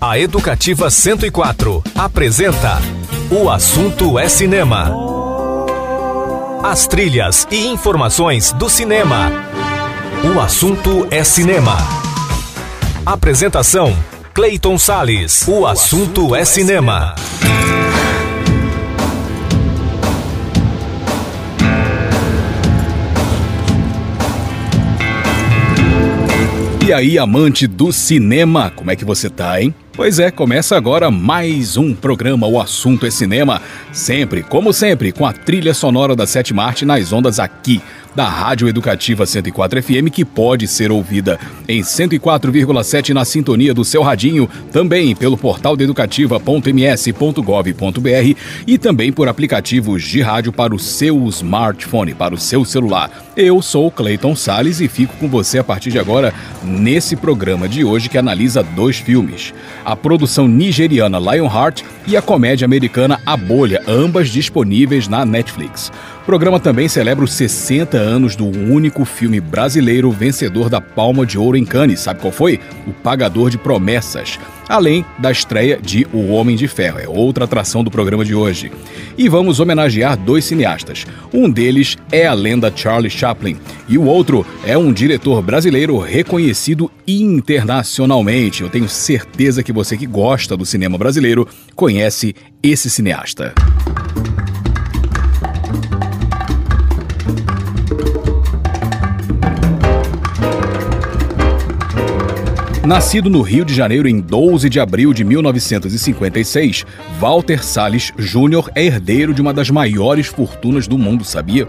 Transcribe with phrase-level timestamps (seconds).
[0.00, 2.80] A Educativa 104 apresenta
[3.30, 4.94] O Assunto é Cinema.
[6.62, 9.30] As trilhas e informações do cinema.
[10.24, 11.76] O Assunto é Cinema.
[13.04, 13.94] Apresentação:
[14.32, 15.46] Clayton Sales.
[15.46, 17.14] O Assunto é Cinema.
[26.86, 29.72] E aí, amante do cinema, como é que você tá, hein?
[30.00, 33.60] Pois é, começa agora mais um programa O Assunto é Cinema,
[33.92, 37.82] sempre, como sempre, com a trilha sonora da Sétima Arte nas ondas aqui
[38.14, 44.02] da Rádio Educativa 104 FM, que pode ser ouvida em 104,7 na sintonia do seu
[44.02, 51.28] radinho, também pelo portal de educativa.ms.gov.br e também por aplicativos de rádio para o seu
[51.28, 53.29] smartphone, para o seu celular.
[53.42, 57.82] Eu sou Clayton Sales e fico com você a partir de agora nesse programa de
[57.82, 63.82] hoje que analisa dois filmes: a produção nigeriana Lionheart e a comédia americana A Bolha,
[63.88, 65.90] ambas disponíveis na Netflix.
[66.20, 71.38] O programa também celebra os 60 anos do único filme brasileiro vencedor da Palma de
[71.38, 72.00] Ouro em Cannes.
[72.00, 72.60] Sabe qual foi?
[72.86, 74.38] O Pagador de Promessas.
[74.70, 78.70] Além da estreia de O Homem de Ferro, é outra atração do programa de hoje.
[79.18, 81.04] E vamos homenagear dois cineastas.
[81.34, 83.56] Um deles é a lenda Charlie Chaplin
[83.88, 88.62] e o outro é um diretor brasileiro reconhecido internacionalmente.
[88.62, 92.32] Eu tenho certeza que você que gosta do cinema brasileiro conhece
[92.62, 93.52] esse cineasta.
[102.90, 106.84] Nascido no Rio de Janeiro em 12 de abril de 1956,
[107.20, 111.68] Walter Salles Júnior é herdeiro de uma das maiores fortunas do mundo, sabia?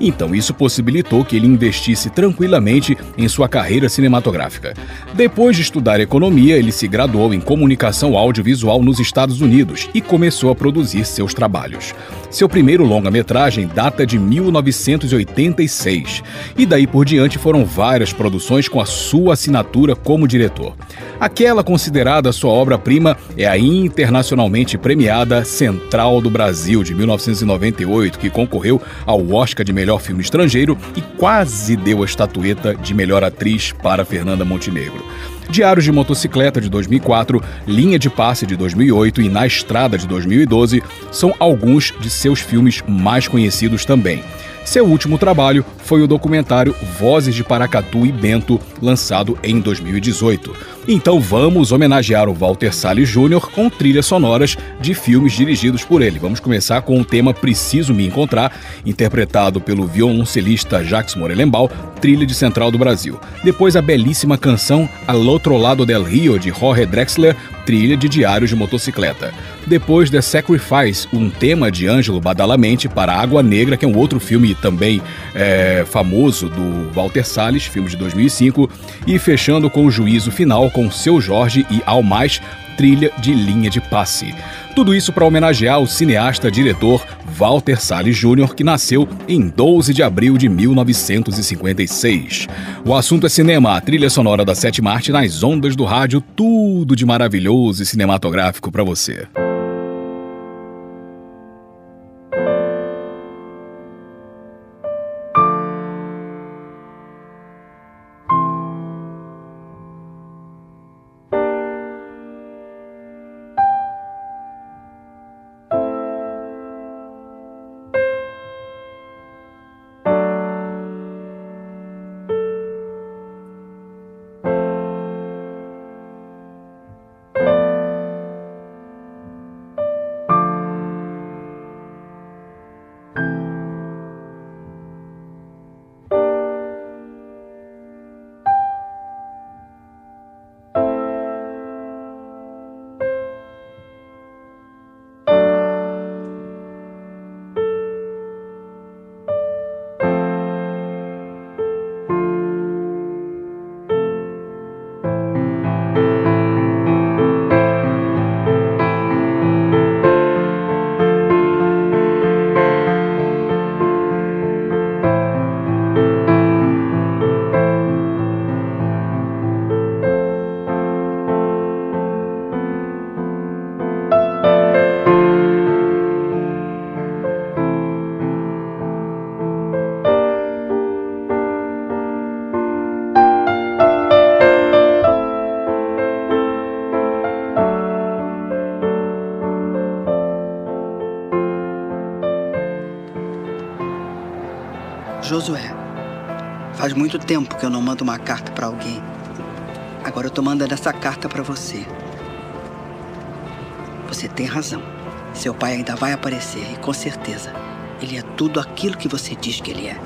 [0.00, 4.72] Então isso possibilitou que ele investisse tranquilamente em sua carreira cinematográfica.
[5.12, 10.52] Depois de estudar economia, ele se graduou em comunicação audiovisual nos Estados Unidos e começou
[10.52, 11.92] a produzir seus trabalhos.
[12.30, 16.22] Seu primeiro longa-metragem data de 1986
[16.56, 20.76] e daí por diante foram várias produções com a sua assinatura como diretor.
[21.18, 28.80] Aquela considerada sua obra-prima é a internacionalmente premiada Central do Brasil de 1998, que concorreu
[29.04, 34.04] ao Oscar de melhor filme estrangeiro e quase deu a estatueta de melhor atriz para
[34.04, 35.04] Fernanda Montenegro.
[35.50, 40.82] Diários de Motocicleta de 2004, Linha de Passe de 2008 e Na Estrada de 2012
[41.10, 44.22] são alguns de seus filmes mais conhecidos também.
[44.64, 50.54] Seu último trabalho foi o documentário Vozes de Paracatu e Bento, lançado em 2018.
[50.88, 53.40] Então vamos homenagear o Walter Salles Jr.
[53.54, 56.18] com trilhas sonoras de filmes dirigidos por ele.
[56.18, 58.52] Vamos começar com o tema Preciso Me Encontrar,
[58.84, 61.68] interpretado pelo violoncelista Jacques Morelenbaum,
[62.00, 63.20] trilha de Central do Brasil.
[63.44, 67.36] Depois a belíssima canção Al Outro Lado del Rio, de Jorge Drexler,
[67.66, 69.32] trilha de Diários de Motocicleta.
[69.66, 74.18] Depois The Sacrifice, um tema de Ângelo Badalamente para Água Negra, que é um outro
[74.18, 75.00] filme também
[75.34, 78.68] é, famoso do Walter Salles, filme de 2005.
[79.06, 82.40] E fechando com o Juízo Final com Seu Jorge e Ao Mais,
[82.76, 84.32] trilha de linha de passe.
[84.74, 87.04] Tudo isso para homenagear o cineasta diretor
[87.36, 92.46] Walter Salles Jr., que nasceu em 12 de abril de 1956.
[92.86, 96.94] O assunto é cinema, a trilha sonora da sétima arte nas ondas do rádio, tudo
[96.94, 99.26] de maravilhoso e cinematográfico para você.
[195.40, 195.74] Josué.
[196.74, 199.02] Faz muito tempo que eu não mando uma carta para alguém.
[200.04, 201.86] Agora eu tô mandando essa carta para você.
[204.06, 204.82] Você tem razão.
[205.32, 207.54] Seu pai ainda vai aparecer e com certeza
[208.02, 209.98] ele é tudo aquilo que você diz que ele é.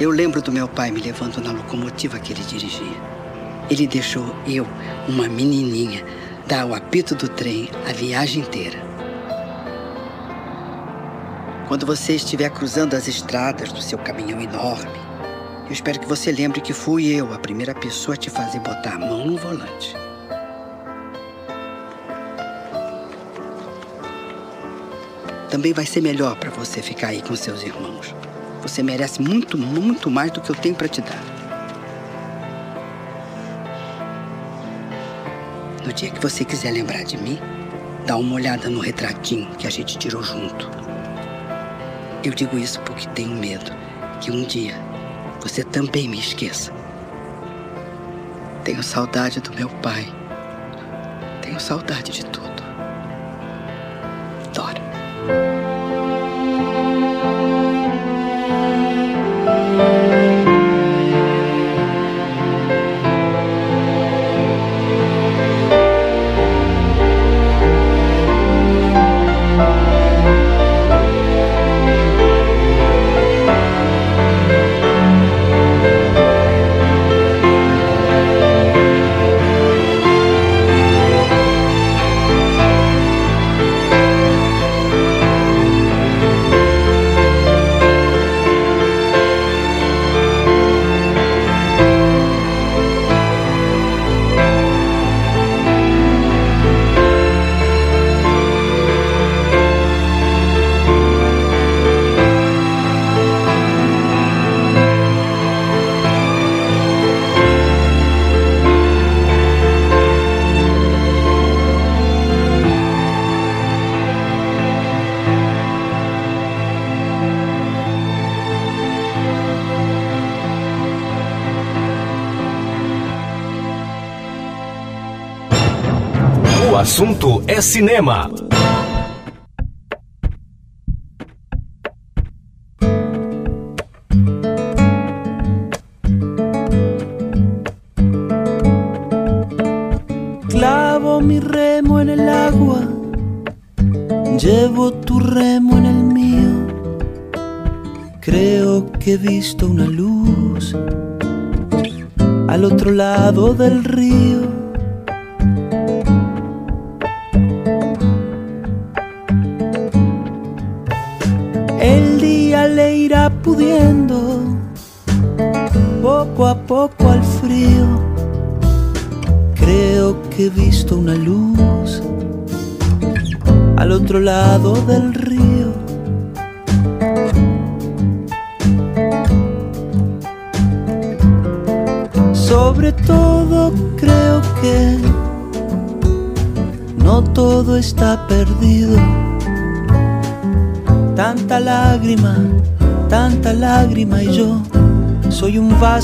[0.00, 3.00] Eu lembro do meu pai me levando na locomotiva que ele dirigia.
[3.70, 4.66] Ele deixou eu,
[5.08, 6.04] uma menininha,
[6.48, 8.87] dar o apito do trem a viagem inteira.
[11.68, 14.98] Quando você estiver cruzando as estradas do seu caminhão enorme,
[15.66, 18.94] eu espero que você lembre que fui eu a primeira pessoa a te fazer botar
[18.94, 19.94] a mão no volante.
[25.50, 28.14] Também vai ser melhor para você ficar aí com seus irmãos.
[28.62, 31.22] Você merece muito, muito mais do que eu tenho para te dar.
[35.84, 37.38] No dia que você quiser lembrar de mim,
[38.06, 40.87] dá uma olhada no retratinho que a gente tirou junto.
[42.24, 43.70] Eu digo isso porque tenho medo
[44.20, 44.74] que um dia
[45.40, 46.72] você também me esqueça.
[48.64, 50.06] Tenho saudade do meu pai.
[51.40, 52.57] Tenho saudade de tudo.
[126.88, 128.30] Assunto é cinema.
[140.48, 142.80] Clavo mi remo en el agua,
[144.40, 146.52] llevo tu remo en el mío.
[148.22, 150.74] Creo que he visto una luz
[152.48, 153.97] al otro lado del río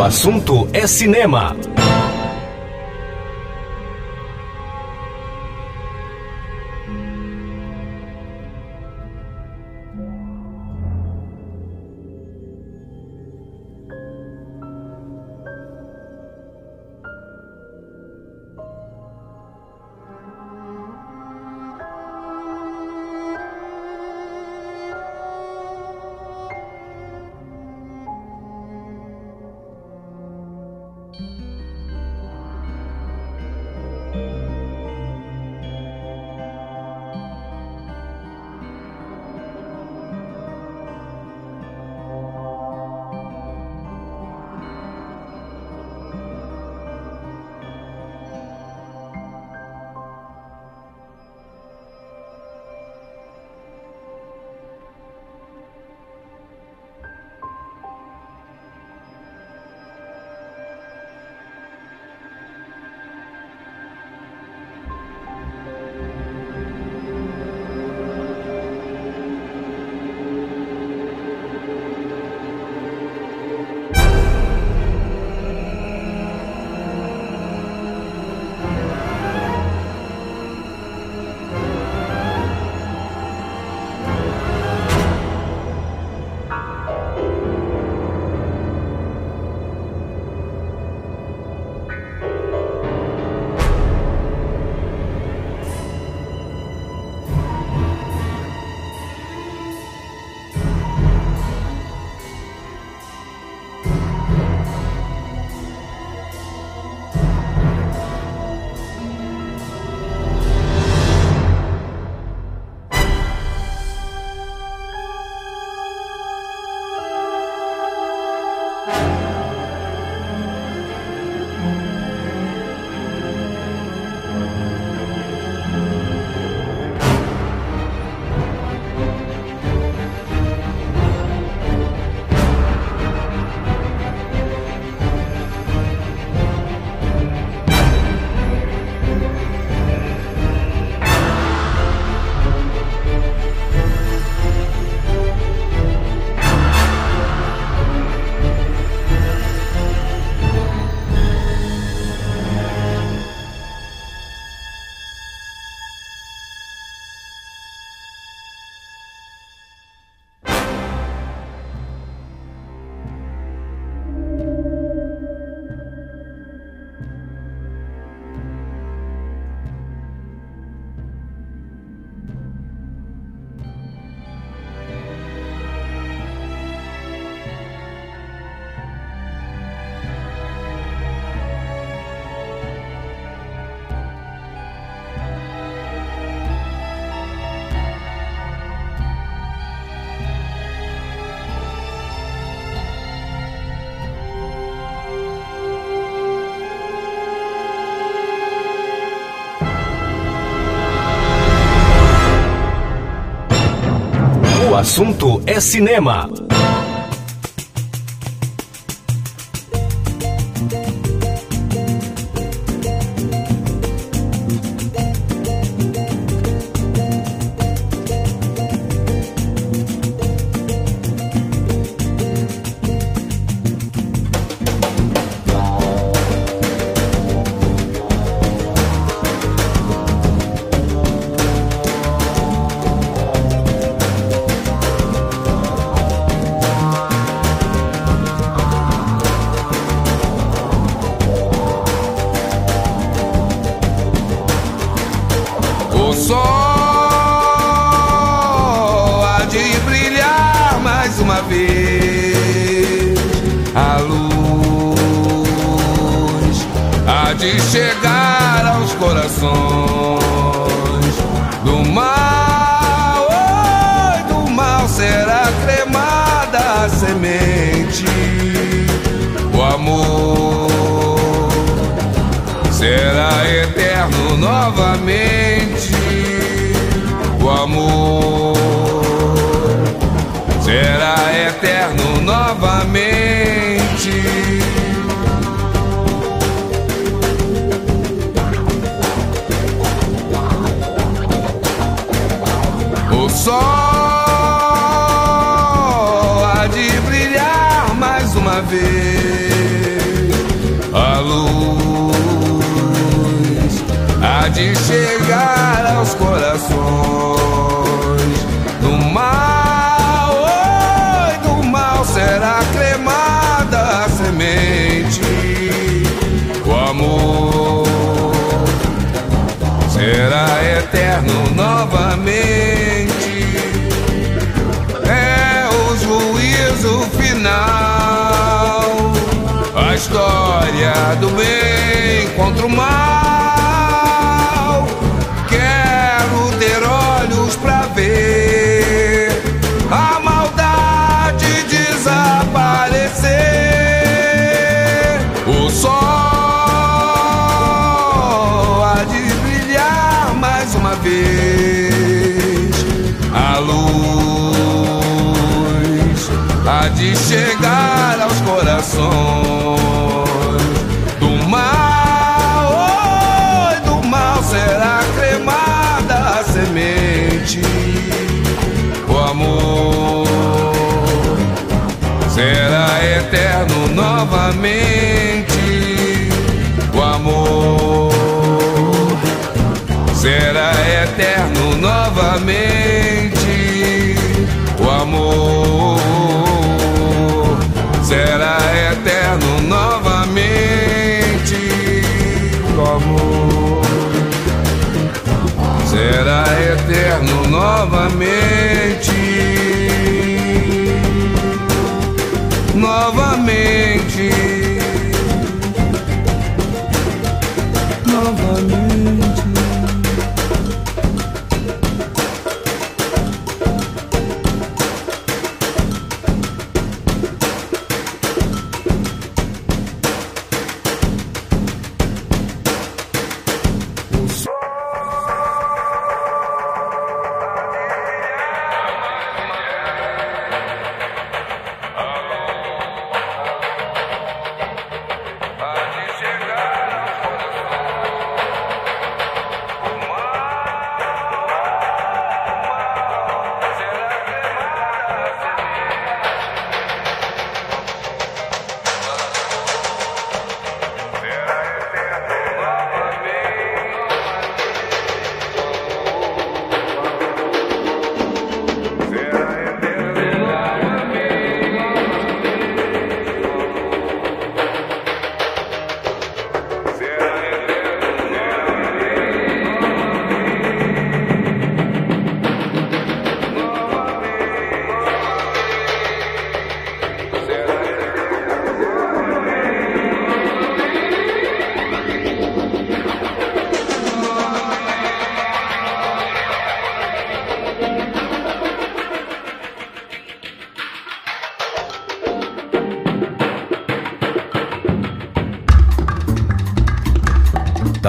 [0.00, 1.54] O assunto é cinema.
[204.90, 206.49] Assunto é cinema.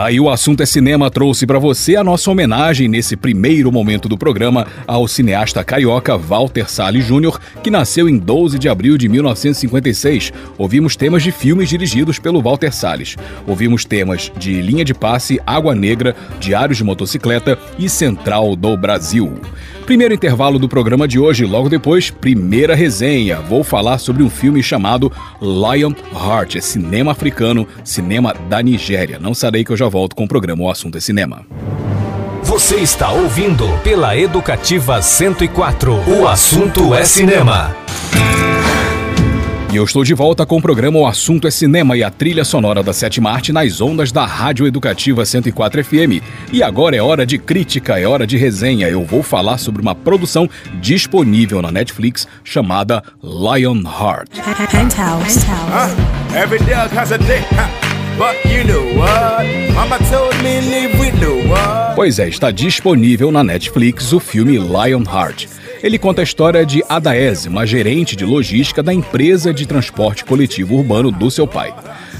[0.01, 4.09] Tá aí o assunto é cinema trouxe para você a nossa homenagem nesse primeiro momento
[4.09, 9.07] do programa ao cineasta carioca Walter Salles Jr., que nasceu em 12 de abril de
[9.07, 10.33] 1956.
[10.57, 13.15] Ouvimos temas de filmes dirigidos pelo Walter Salles.
[13.45, 19.39] Ouvimos temas de Linha de Passe, Água Negra, Diários de Motocicleta e Central do Brasil.
[19.85, 23.39] Primeiro intervalo do programa de hoje, logo depois, primeira resenha.
[23.41, 25.11] Vou falar sobre um filme chamado
[25.41, 29.19] Lion Heart, é cinema africano, cinema da Nigéria.
[29.19, 31.45] Não sarei que eu já volto com o programa O Assunto é Cinema.
[32.43, 35.93] Você está ouvindo pela Educativa 104.
[36.19, 37.75] O assunto é cinema.
[39.71, 42.43] E eu estou de volta com o programa O Assunto é Cinema e a trilha
[42.43, 46.21] sonora da Sete Marte nas ondas da Rádio Educativa 104 FM.
[46.51, 48.89] E agora é hora de crítica, é hora de resenha.
[48.89, 50.49] Eu vou falar sobre uma produção
[50.81, 54.29] disponível na Netflix chamada Lionheart.
[54.69, 55.39] Penthouse.
[55.45, 56.35] Huh?
[56.37, 57.39] Every dog has a day.
[57.51, 57.69] Huh?
[58.17, 59.47] But you know what?
[59.73, 61.95] Mama told me live with the what?
[61.95, 65.47] Pois é, está disponível na Netflix o filme Lionheart.
[65.83, 70.75] Ele conta a história de Adaese, uma gerente de logística da empresa de transporte coletivo
[70.75, 71.73] urbano do seu pai.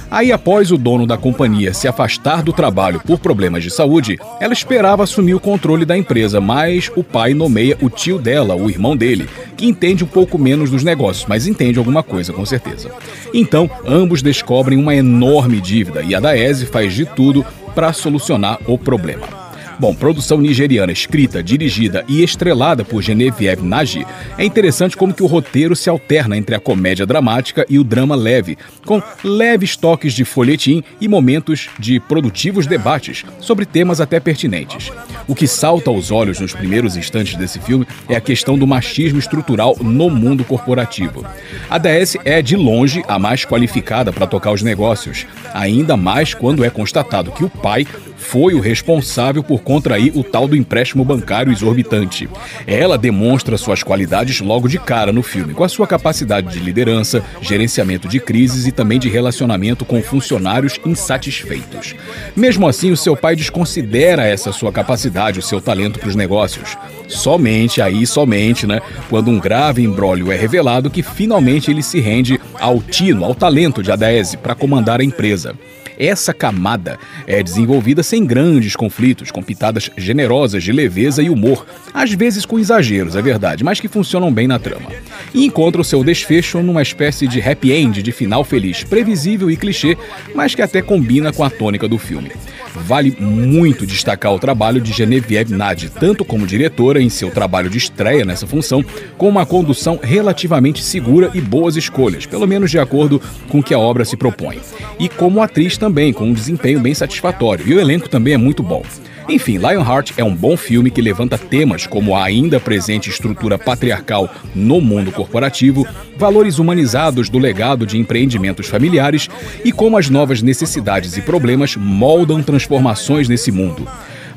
[0.10, 4.52] Aí, após o dono da companhia se afastar do trabalho por problemas de saúde, ela
[4.52, 8.97] esperava assumir o controle da empresa, mas o pai nomeia o tio dela, o irmão
[8.97, 12.91] dele, que entende um pouco menos dos negócios, mas entende alguma coisa com certeza.
[13.34, 18.78] Então, ambos descobrem uma enorme dívida e a Daese faz de tudo para solucionar o
[18.78, 19.51] problema.
[19.82, 24.06] Bom, produção nigeriana escrita, dirigida e estrelada por Genevieve Nagy,
[24.38, 28.15] é interessante como que o roteiro se alterna entre a comédia dramática e o drama
[28.15, 34.91] leve, com leves toques de folhetim e momentos de produtivos debates sobre temas até pertinentes.
[35.28, 39.17] O que salta aos olhos nos primeiros instantes desse filme é a questão do machismo
[39.17, 41.26] estrutural no mundo corporativo.
[41.67, 46.63] A DS é, de longe, a mais qualificada para tocar os negócios, ainda mais quando
[46.63, 47.88] é constatado que o pai
[48.21, 52.29] foi o responsável por contrair o tal do empréstimo bancário exorbitante.
[52.65, 57.23] Ela demonstra suas qualidades logo de cara no filme, com a sua capacidade de liderança,
[57.41, 61.95] gerenciamento de crises e também de relacionamento com funcionários insatisfeitos.
[62.36, 66.77] Mesmo assim, o seu pai desconsidera essa sua capacidade, o seu talento para os negócios.
[67.07, 72.39] Somente aí, somente, né, quando um grave embrólio é revelado que finalmente ele se rende
[72.60, 75.55] ao tino, ao talento de Adaese para comandar a empresa.
[75.97, 82.12] Essa camada é desenvolvida sem grandes conflitos, com pitadas generosas de leveza e humor, às
[82.12, 84.89] vezes com exageros, é verdade, mas que funcionam bem na trama.
[85.34, 89.58] E encontra o seu desfecho numa espécie de happy end de final feliz, previsível e
[89.58, 89.97] clichê,
[90.34, 92.32] mas que até combina com a tônica do filme.
[92.75, 97.77] Vale muito destacar o trabalho de Genevieve Nadi, tanto como diretora em seu trabalho de
[97.77, 98.84] estreia nessa função,
[99.17, 103.73] com uma condução relativamente segura e boas escolhas, pelo menos de acordo com o que
[103.73, 104.60] a obra se propõe.
[104.99, 108.63] E como atriz também, com um desempenho bem satisfatório, e o elenco também é muito
[108.63, 108.84] bom.
[109.32, 114.30] Enfim, Lionheart é um bom filme que levanta temas como a ainda presente estrutura patriarcal
[114.54, 119.30] no mundo corporativo, valores humanizados do legado de empreendimentos familiares
[119.63, 123.88] e como as novas necessidades e problemas moldam transformações nesse mundo.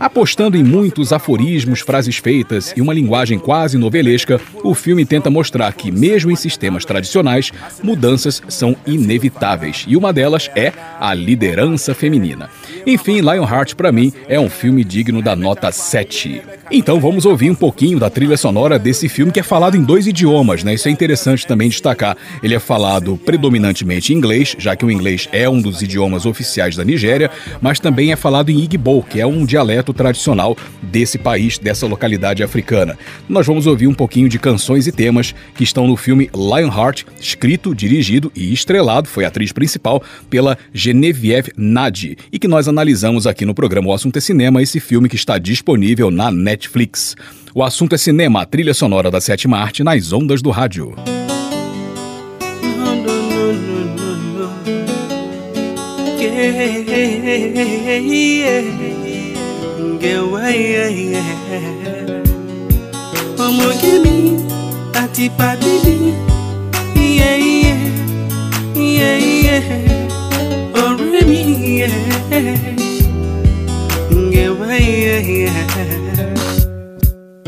[0.04, 5.72] Apostando em muitos aforismos, frases feitas e uma linguagem quase novelesca, o filme tenta mostrar
[5.72, 7.50] que, mesmo em sistemas tradicionais,
[7.82, 12.50] mudanças são inevitáveis e uma delas é a liderança feminina.
[12.86, 16.42] Enfim, Lionheart para mim é um filme digno da nota 7.
[16.70, 20.06] Então vamos ouvir um pouquinho da trilha sonora desse filme que é falado em dois
[20.06, 20.74] idiomas, né?
[20.74, 22.14] Isso é interessante também destacar.
[22.42, 26.76] Ele é falado predominantemente em inglês, já que o inglês é um dos idiomas oficiais
[26.76, 27.30] da Nigéria,
[27.62, 32.42] mas também é falado em Igbo, que é um dialeto tradicional desse país, dessa localidade
[32.42, 32.98] africana.
[33.28, 37.74] Nós vamos ouvir um pouquinho de canções e temas que estão no filme Lionheart, escrito,
[37.74, 43.44] dirigido e estrelado, foi a atriz principal, pela Genevieve Nadi, e que nós analisamos aqui
[43.44, 47.16] no programa O Assunto é Cinema, esse filme que está disponível na Netflix.
[47.54, 50.94] O assunto é cinema, a trilha sonora da sétima arte nas ondas do rádio.
[60.06, 61.24] Oh, yeah.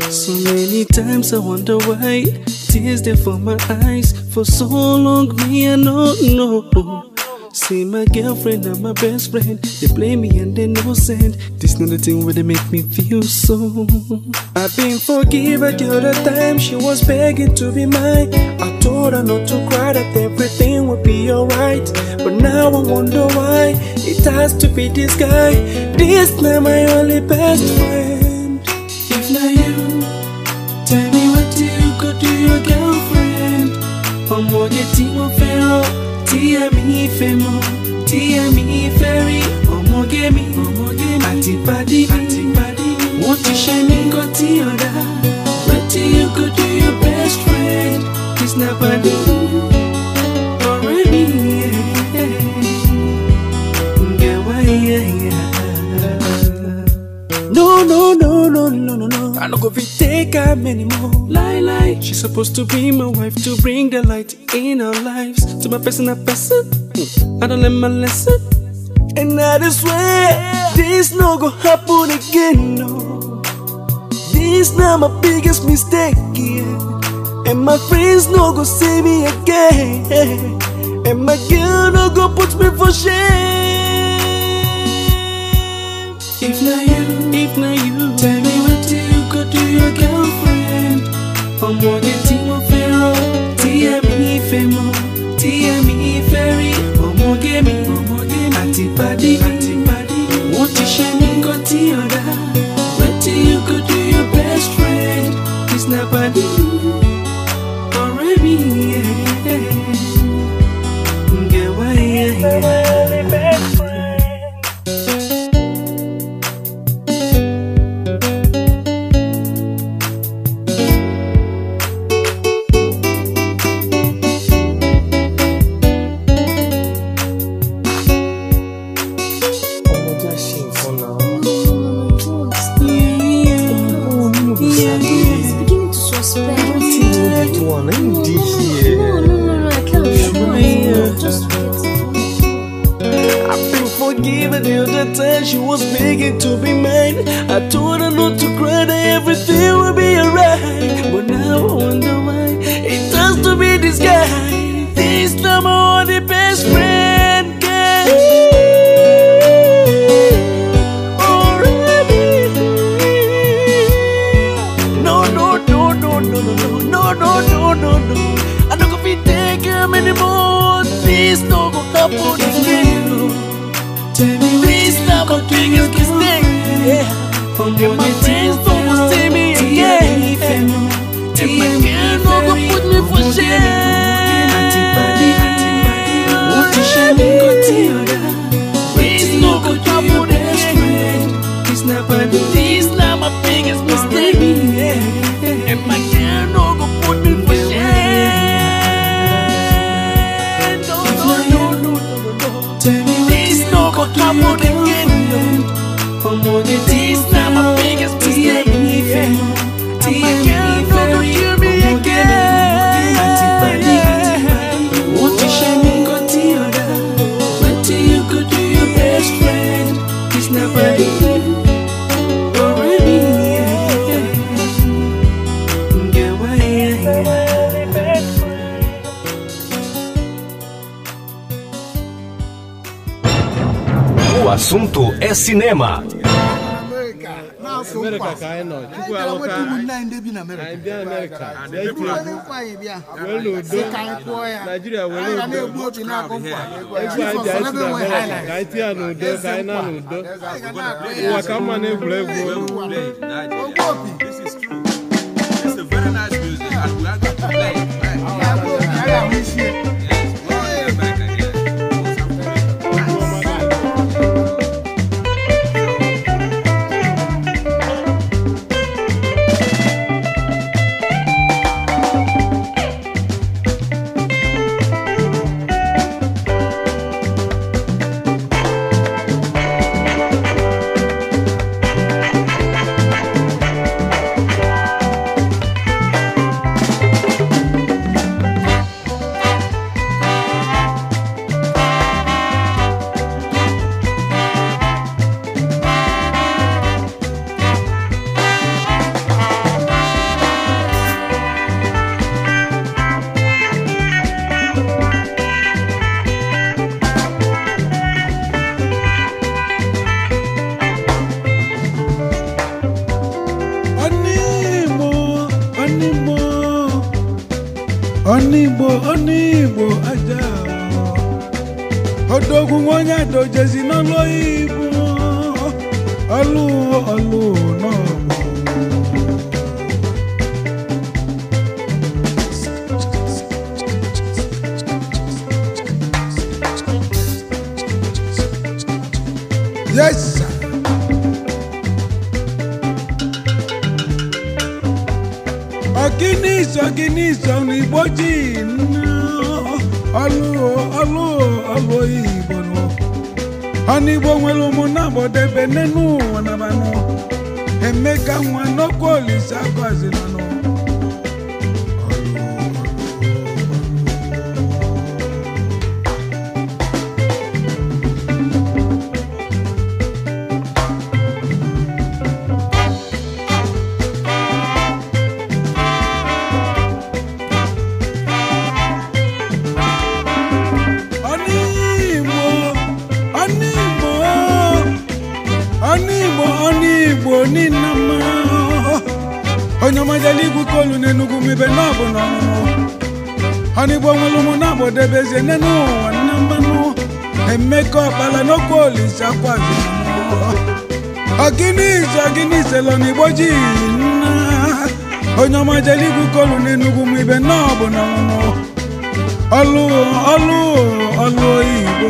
[0.09, 2.25] So many times I wonder why
[2.69, 5.35] tears there for my eyes for so long.
[5.35, 7.16] Me I don't know.
[7.57, 11.33] See my girlfriend and my best friend, they play me and they no send.
[11.59, 13.87] This not the thing where they make me feel so.
[14.55, 18.31] I've been forgiven the other time she was begging to be mine.
[18.61, 21.83] I told her not to cry that everything would be alright.
[22.19, 25.55] But now I wonder why it has to be this guy.
[25.97, 28.61] This not my only best friend.
[28.67, 30.01] If not you,
[30.85, 33.71] tell me what you could do your girlfriend.
[34.31, 36.07] I'm getting more feral.
[36.37, 37.59] DME Femo,
[38.05, 39.41] DME Ferry,
[39.73, 42.89] Omogemi, Omogemi, Atibadi, Atibadi.
[43.25, 44.69] Won't you shine me, go to your
[45.65, 48.03] What ti you your best friend?
[48.43, 48.79] It's not.
[50.61, 51.25] Already,
[57.51, 59.16] No, no, no, no, no, no, no.
[59.39, 61.11] I no go fit take her anymore.
[61.27, 61.99] Lie, lie.
[62.01, 65.43] She's supposed to be my wife to bring the light in our lives.
[65.61, 66.63] To my person, a person.
[67.41, 68.39] I don't learn my lesson.
[69.15, 73.41] And I just swear, this no go happen again, no.
[74.33, 77.45] This now my biggest mistake, yeah.
[77.47, 80.05] And my friends no go see me again.
[81.05, 83.17] And my girl no go put me for shame.
[86.39, 88.15] If not you, if not you,
[89.77, 91.01] your girlfriend.
[91.59, 93.13] Pamoja timu fero
[93.55, 94.91] Tia me femo
[95.37, 99.39] Tia mi feri Omoge mi Atipadi Atipadi
[248.53, 249.51] anyị tie ya n'udo ka
[249.85, 250.17] n'udo
[251.27, 252.41] ụwa ka mma na egwuregwu
[318.57, 320.41] onígbò onígbò ajá
[322.35, 324.95] odogun wọn yàtọ̀ jẹ̀sìn náà lóyún ìbùn
[326.39, 326.63] ọlú
[327.13, 327.41] ọlú
[327.81, 328.06] náà.
[347.87, 348.31] igbo ji
[350.21, 351.25] ọlụ
[354.13, 356.89] igbo nwere ụmụnna gbodebe n'elu ụwa nabanụ
[357.87, 360.39] emeka nwa n'oke olise agọzi nanụ
[403.27, 403.49] oji
[403.99, 404.31] nna
[405.41, 408.03] onye ọma jeligwu kolu n'enugwu m ibe na ọ bụ na
[409.59, 409.83] ọlụ
[410.33, 410.59] ọlụ
[411.25, 412.09] ọlụ igbo.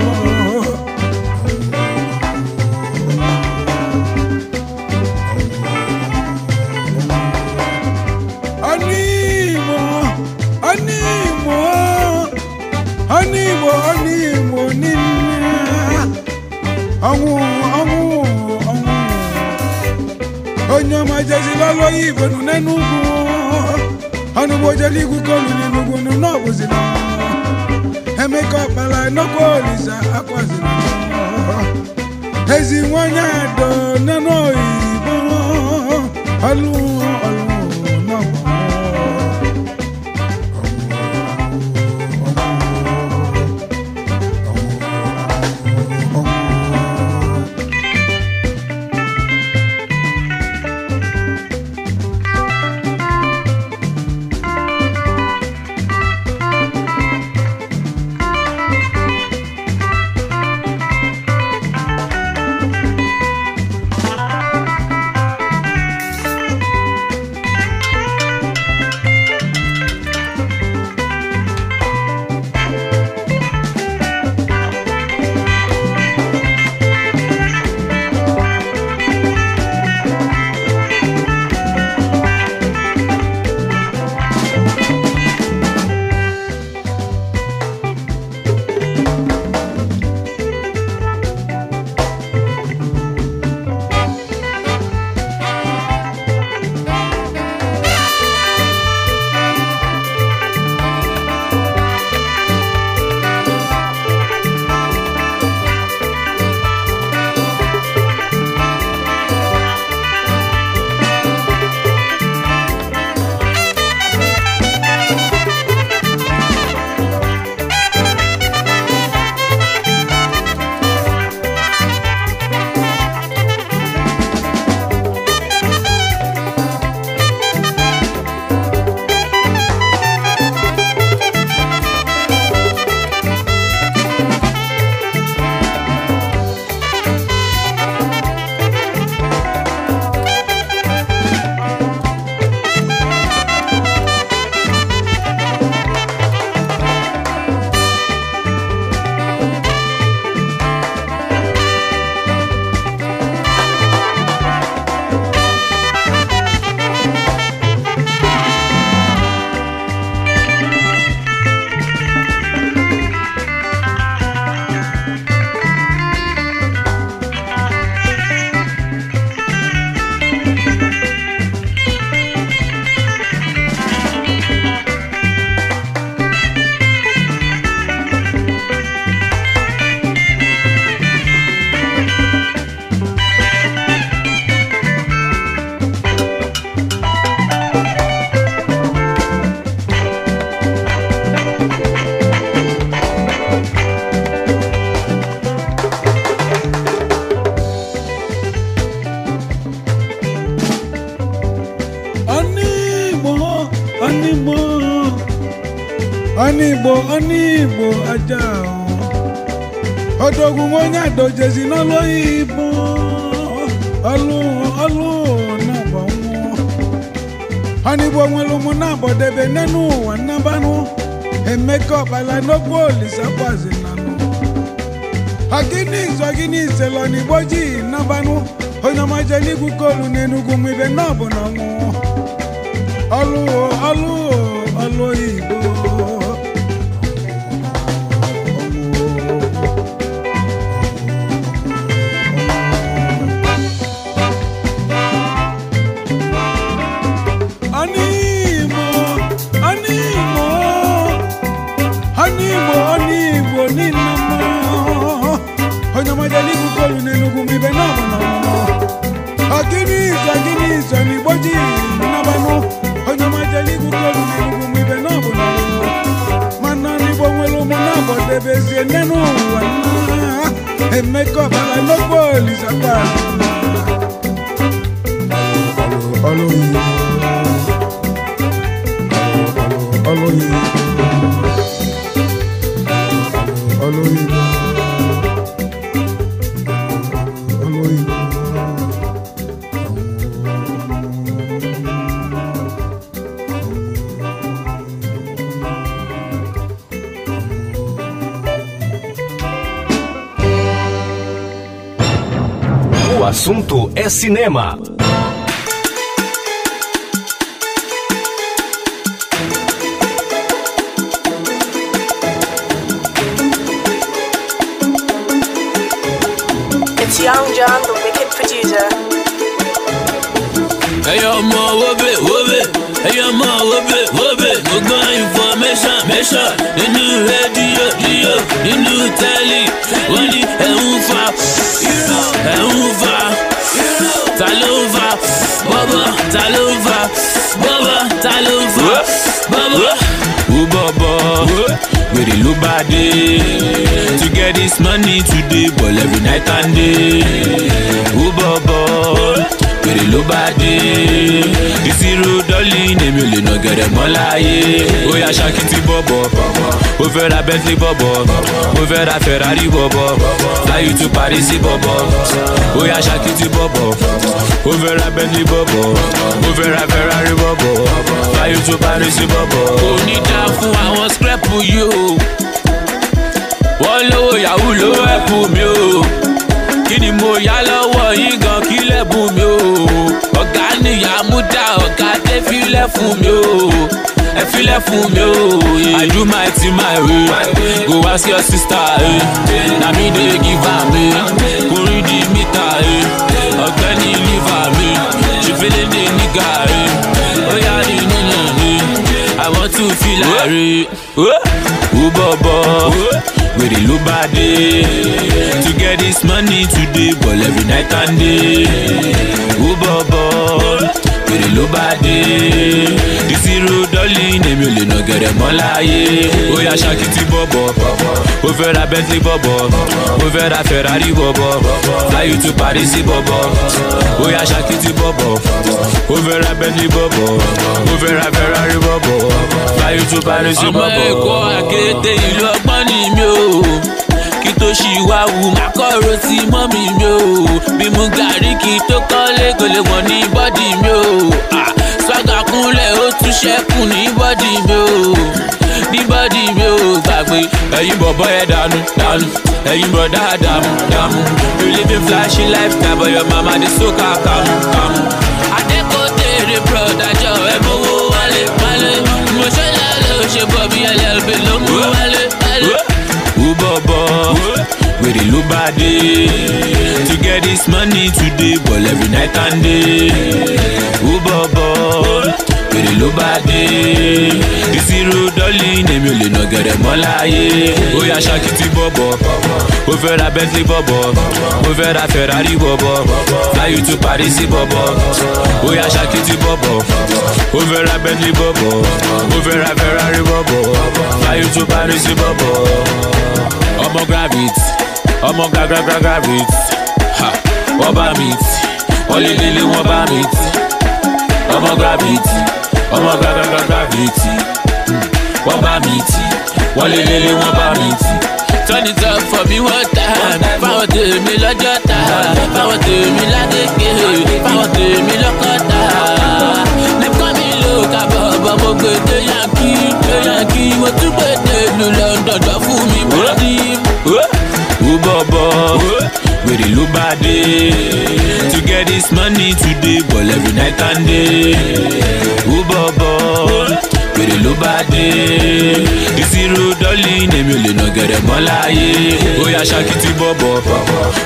[20.88, 22.98] onye ọma jezilala onye igwenu n'enugwu
[24.40, 26.80] ọnụ gbojele igwu kolu n'enugwu n'ọbụzila
[28.24, 30.72] emeka ọkpala n'ọkwa olisa akwazila
[32.56, 33.68] ezi nwanyị adọ
[34.06, 35.16] n'enu oyibo
[36.50, 36.72] ọlụ
[210.88, 211.98] onye adojezi n'ọlụ
[212.40, 212.66] Igbo.
[214.12, 214.38] Ọlụ
[214.84, 215.08] ọlụ
[215.68, 216.52] na-agba nwụọ.
[217.90, 220.72] Onigbo nwere ụmụ na-agbọdebe n'enu ụwa nnabanụ.
[221.52, 224.12] Emeka ọkpala n'okwu olisa kwazi nanụ.
[225.58, 228.34] Ọgịnị nzọ ọgịnị iselọ n'Igbo ji nnabanụ.
[228.86, 231.66] Onye ọma jeli igwu kolu n'Enugwu mụ ibe n'ọbụ na ọnwụ.
[233.20, 233.42] Ọlụ
[233.90, 234.14] ọlụ
[234.84, 235.37] ọlụ Igbo.
[304.10, 304.78] cinema.
[317.00, 318.88] It's Young John, the wicked producer.
[321.08, 321.20] Hey,
[322.04, 322.68] it, whoop it.
[323.00, 324.60] Hey, yo, ma, whoop it, whoop it.
[324.72, 326.56] We're going for Mesha, Mesha.
[326.76, 327.88] The new radio.
[328.64, 329.64] The new tally.
[330.12, 330.28] One,
[336.38, 337.00] taluva,
[337.62, 339.04] boba, taluva,
[339.52, 339.90] baba.
[340.50, 341.12] Wo baba?
[342.14, 342.88] we the look bad
[344.20, 347.22] To get this money today, but every night and day.
[348.16, 348.87] Wo baba?
[349.88, 350.74] Wèrè ló bá dé.
[351.90, 354.58] Ìṣirò dọ́lì èmi ò lè nà gẹ̀rẹ̀ mọ́ láyé.
[355.12, 356.24] ó yà ṣàkìtì bọ̀bọ̀.
[357.00, 358.26] Ó fẹ́ ra bentley bọ̀bọ̀.
[358.80, 360.10] Ó fẹ́ ra ferrari bọ̀bọ̀.
[360.66, 361.98] Fly you to paris bọ̀bọ̀.
[362.80, 363.90] Ó yà ṣàkìtì bọ̀bọ̀.
[364.70, 365.86] Ó fẹ́ ra bentley bọ̀bọ̀.
[366.48, 367.76] Ó fẹ́ ra ferrari bọ̀bọ̀.
[368.34, 369.66] Fly you to paris bọ̀bọ̀.
[369.82, 372.18] kò ní dá fún àwọn scrap yìí o.
[373.84, 376.04] Wọ́n lówó yahoo ló ẹ̀pù mi o.
[376.88, 377.87] Kí ni mo yá lọ́wọ́
[378.20, 379.58] yín gan kí lẹ́bùn mi o?
[380.42, 383.70] Ọ̀gá nìyá mú dá ọ̀gá dé filẹ̀ fún mi o.
[384.42, 385.34] Ẹ filẹ̀ fún mi o
[386.02, 387.26] i do my thing my way.
[387.88, 388.88] Go ask your sister
[389.82, 390.92] na me dey give am
[391.70, 392.68] kò rí di mítà
[393.66, 394.90] ọ̀gbẹ́ni liver mi
[395.46, 396.50] ṣèfẹ́lẹ́ dé nígà
[397.52, 398.72] ó yá ní nínú mi
[399.46, 400.90] i want to feel like.
[402.02, 402.58] ó bọ̀bọ̀
[403.60, 404.50] wèrè ló bá dé
[405.64, 408.66] to get this money today ball every night and day.
[409.68, 410.28] Ó bọ̀bọ̀
[411.30, 412.18] wèrè ló bá dé
[413.34, 416.02] ìṣirò dọ́lì èmi ò lè nà gẹ̀rẹ̀ mọ́ láyé
[416.54, 417.66] ó yà ṣàkìtì bọ̀bọ̀
[418.48, 419.58] ó fẹ́ ra bentley bọ̀bọ̀
[420.24, 421.52] ó fẹ́ ra ferrari bọ̀bọ̀
[422.10, 423.42] fly you to paris bọ̀bọ̀
[424.24, 425.34] ó yà ṣàkìtì bọ̀bọ̀.
[426.14, 427.30] Ó fẹ́ ra bentley bọ̀bọ̀
[427.92, 429.20] ó fẹ́ ra ferrari bọ̀bọ̀
[429.78, 430.86] fly you to paris bọ̀bọ̀.
[430.86, 433.38] ọmọ ẹ̀kọ́ akéde ìlú ọgbọ́n ni mi ò
[434.42, 437.18] kí tó ṣì wá wù má kọ̀rọ̀ sí mọ́mì mi ò
[437.78, 441.04] bí mu gàrí kí tó kọ́lé kò lè wọ̀n ní bọ́dì mi ò
[442.06, 444.88] swaga kúnlẹ̀ ó tún ṣẹ́kù ní bọ́dì mi ò
[445.92, 447.40] ní bọ́dì mi ò gbàgbé
[447.80, 449.28] ẹ̀yin bọ̀bọ̀ ẹ̀ dànù dànù
[449.72, 451.20] ẹ̀yin bọ̀dá dàmú dàmú.
[451.60, 455.02] You live in flashy lifestyle but your mama dey soak her kàmú kàmú.
[455.58, 458.92] adékòtèrè broda jọ ẹ mowó wálé wálé.
[459.36, 462.74] Mo ṣe lálẹ́ ò ṣe bọ̀ bí llb ló mú wálé wálé.
[463.46, 464.36] Ó bọ̀bọ̀?
[465.02, 465.94] Wèrè ló bá dé.
[467.08, 470.12] To get this money today ball every night and day.
[471.12, 472.47] Ó bọ̀bọ̀
[472.78, 473.62] wèrè ló bá dé.
[474.78, 477.44] Ìṣirò dọ́lì èmi ò lè nà gẹ̀rẹ̀ mọ́ láyé.
[477.98, 479.14] Ó yà ṣàkìtì bọ̀bọ̀.
[479.92, 481.14] Ó fẹ́ ra bentley bọ̀bọ̀.
[481.68, 482.98] Ó fẹ́ ra ferrari bọ̀bọ̀.
[483.54, 484.86] Fly to paris bọ̀bọ̀.
[485.68, 486.78] Ó yà ṣàkìtì bọ̀bọ̀.
[487.58, 488.74] Ó fẹ́ ra bentley bọ̀bọ̀.
[489.36, 490.64] Ó fẹ́ ra ferrari bọ̀bọ̀.
[491.22, 492.54] Fly to paris bọ̀bọ̀.
[493.86, 494.58] Ọmọ gravit.
[495.30, 496.50] Ọmọ gragragra gravit.
[497.80, 498.30] Wọ́n bá mi.
[498.44, 498.68] Tì
[499.10, 500.22] wọ́n lé lélẹ̀ wọ́n bá mi.
[500.34, 500.46] Tì
[501.56, 502.26] ọmọ gravit
[502.96, 504.18] ọmọ gragragra gravit
[505.46, 506.24] wọ́n bá mi tì
[506.78, 508.14] wọ́n lé lélẹ̀ wọ́n bá mi tì.
[508.90, 510.42] it up for me one time?
[510.62, 512.00] Fáwọn tèmi lọ́jọ́ ta.
[512.56, 513.90] Fáwọn tèmi ládégé
[514.44, 515.80] fáwọn tèmi lọ́kọ́ta.
[517.02, 519.72] Lẹ́kọ́ mi ló kábọ̀ bọ́ mo gbé dé yankí
[520.06, 523.54] dé yankí mo tún gbé dé lu london dọ́ fún mi bọ́dí.
[524.90, 525.48] ó bọ̀bọ̀
[526.48, 527.38] wèrè ló bá dé.
[528.52, 531.56] To get this money today ball every night and day.
[532.56, 533.78] Ó bọ̀bọ̀
[534.18, 535.08] wèrè ló bá dé.
[536.22, 538.90] Ìṣirò dọ́lì èmi ò lè nà gẹ̀rẹ̀ mọ́ láyé.
[539.44, 540.56] Ó yà ṣàkìtì bọ̀bọ̀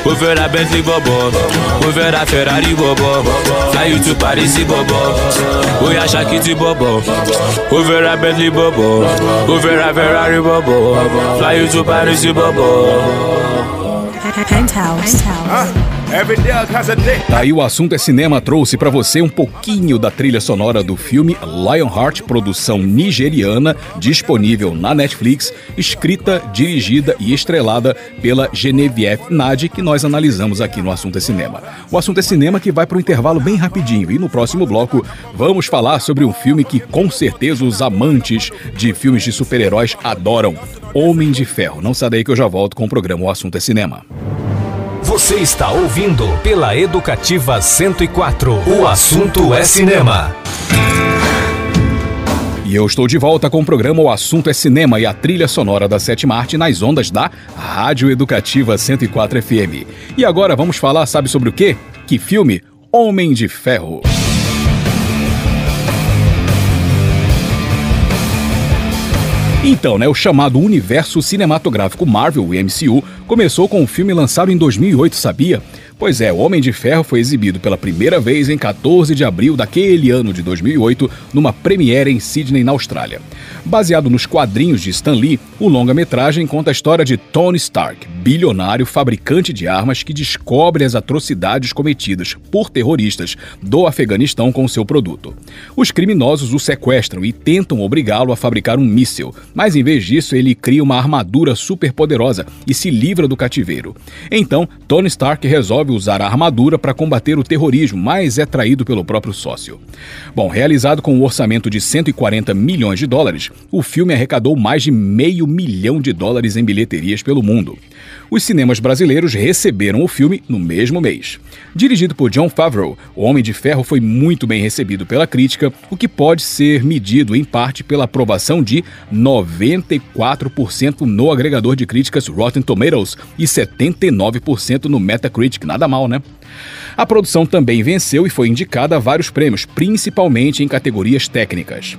[0.10, 1.32] ó fẹ́ ra bentley bọ̀bọ̀
[1.86, 3.14] ó fẹ́ ra ferrari bọ̀bọ̀
[3.72, 5.04] fly you to paris bọ̀bọ̀
[5.86, 7.02] ó yà ṣàkìtì bọ̀bọ̀
[7.76, 9.06] ó fẹ́ bentley bọ̀bọ̀
[9.52, 10.80] ó fẹ́ ra ferrari bọ̀bọ̀
[11.40, 13.61] fly you to paris bọ̀bọ̀.
[14.34, 15.22] Penthouse.
[15.26, 17.22] Ah, Every Doug has a day.
[17.30, 21.38] Daí o assunto é cinema trouxe para você um pouquinho da trilha sonora do filme
[21.42, 30.04] Lionheart, produção nigeriana, disponível na Netflix, escrita, dirigida e estrelada pela Genevieve Nadi, que nós
[30.04, 31.64] analisamos aqui no Assunto é Cinema.
[31.90, 35.06] O Assunto é Cinema que vai para um intervalo bem rapidinho e no próximo bloco
[35.34, 40.56] vamos falar sobre um filme que com certeza os amantes de filmes de super-heróis adoram,
[40.94, 41.82] Homem de Ferro.
[41.82, 44.06] Não sai daí que eu já volto com o programa O Assunto é Cinema.
[45.12, 48.64] Você está ouvindo pela Educativa 104.
[48.66, 50.34] O assunto é cinema.
[52.64, 55.50] E eu estou de volta com o programa O Assunto é Cinema e a trilha
[55.50, 59.86] sonora da Sétima Arte nas ondas da Rádio Educativa 104 FM.
[60.18, 61.76] E agora vamos falar, sabe sobre o quê?
[62.08, 62.62] Que filme?
[62.90, 64.00] Homem de Ferro.
[69.64, 74.58] Então, né, o chamado universo cinematográfico Marvel, o MCU, começou com um filme lançado em
[74.58, 75.62] 2008, sabia?
[76.02, 79.56] Pois é, O Homem de Ferro foi exibido pela primeira vez em 14 de abril
[79.56, 83.22] daquele ano de 2008, numa premiere em Sydney, na Austrália.
[83.64, 88.84] Baseado nos quadrinhos de Stan Lee, o longa-metragem conta a história de Tony Stark, bilionário
[88.84, 95.36] fabricante de armas que descobre as atrocidades cometidas por terroristas do Afeganistão com seu produto.
[95.76, 100.36] Os criminosos o sequestram e tentam obrigá-lo a fabricar um míssil, mas em vez disso
[100.36, 103.96] ele cria uma armadura superpoderosa e se livra do cativeiro.
[104.32, 109.06] Então, Tony Stark resolve usar a armadura para combater o terrorismo, mas é traído pelo
[109.06, 109.80] próprio sócio.
[110.36, 114.92] Bom, realizado com um orçamento de 140 milhões de dólares, o filme arrecadou mais de
[114.92, 117.78] meio milhão de dólares em bilheterias pelo mundo.
[118.34, 121.38] Os cinemas brasileiros receberam o filme no mesmo mês.
[121.76, 125.98] Dirigido por John Favreau, O Homem de Ferro foi muito bem recebido pela crítica, o
[125.98, 132.64] que pode ser medido em parte pela aprovação de 94% no agregador de críticas Rotten
[132.64, 135.66] Tomatoes e 79% no Metacritic.
[135.66, 136.22] Nada mal, né?
[136.96, 141.98] A produção também venceu e foi indicada a vários prêmios, principalmente em categorias técnicas.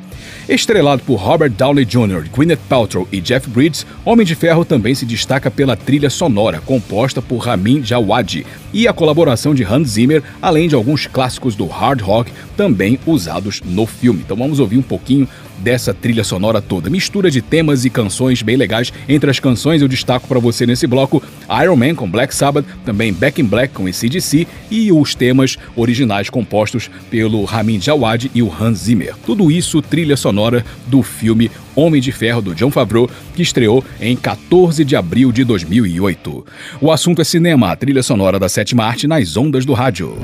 [0.48, 5.06] Estrelado por Robert Downey Jr., Gwyneth Paltrow e Jeff Bridges, Homem de Ferro também se
[5.06, 10.68] destaca pela trilha sonora, composta por Ramin Djawadi, e a colaboração de Hans Zimmer, além
[10.68, 14.22] de alguns clássicos do hard rock também usados no filme.
[14.24, 15.28] Então vamos ouvir um pouquinho
[15.62, 16.90] dessa trilha sonora toda.
[16.90, 18.92] Mistura de temas e canções bem legais.
[19.08, 21.22] Entre as canções eu destaco para você nesse bloco
[21.62, 26.28] Iron Man com Black Sabbath, também Back in Black com ACDC e os temas originais
[26.28, 29.14] compostos pelo Ramin Djawadi e o Hans Zimmer.
[29.24, 34.16] Tudo isso trilha sonora do filme Homem de Ferro do John Favreau, que estreou em
[34.16, 36.46] 14 de abril de 2008.
[36.80, 40.16] O assunto é cinema, a trilha sonora da sétima arte nas ondas do rádio.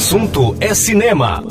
[0.00, 1.44] Assunto é cinema.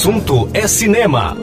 [0.00, 1.36] Assunto é cinema.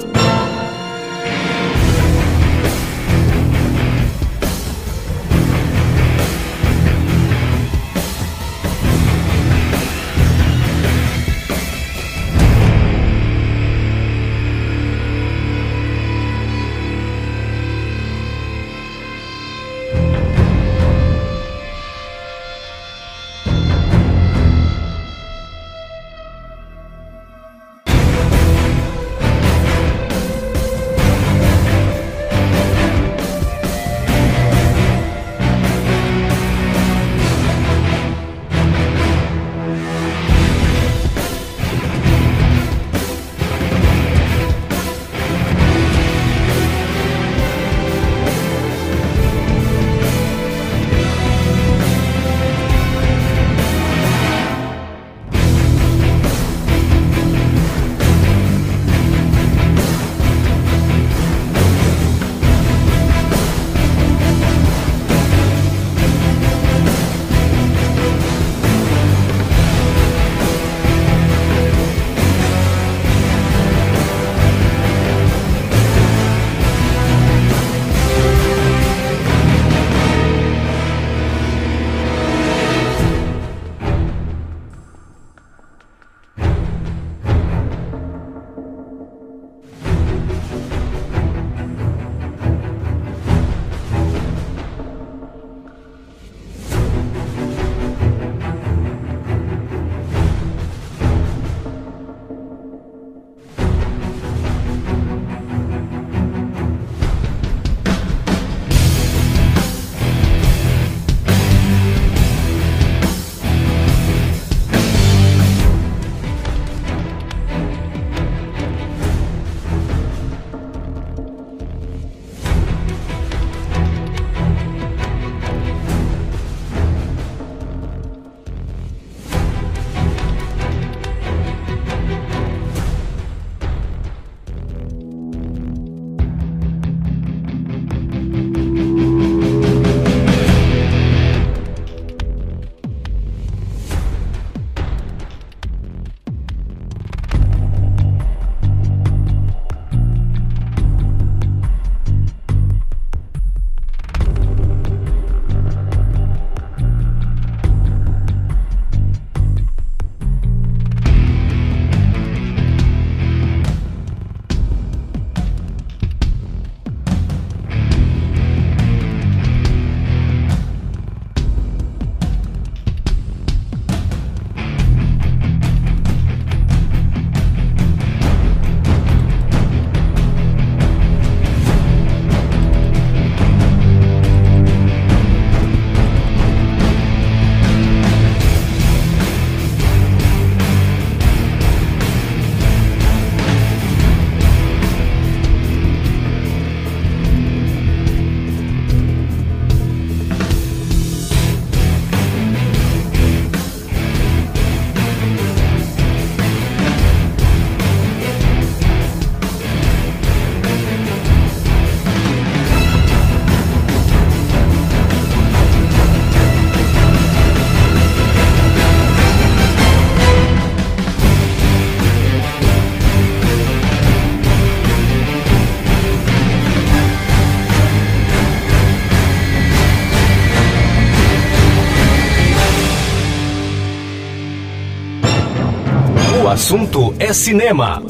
[236.68, 238.04] Assunto é cinema.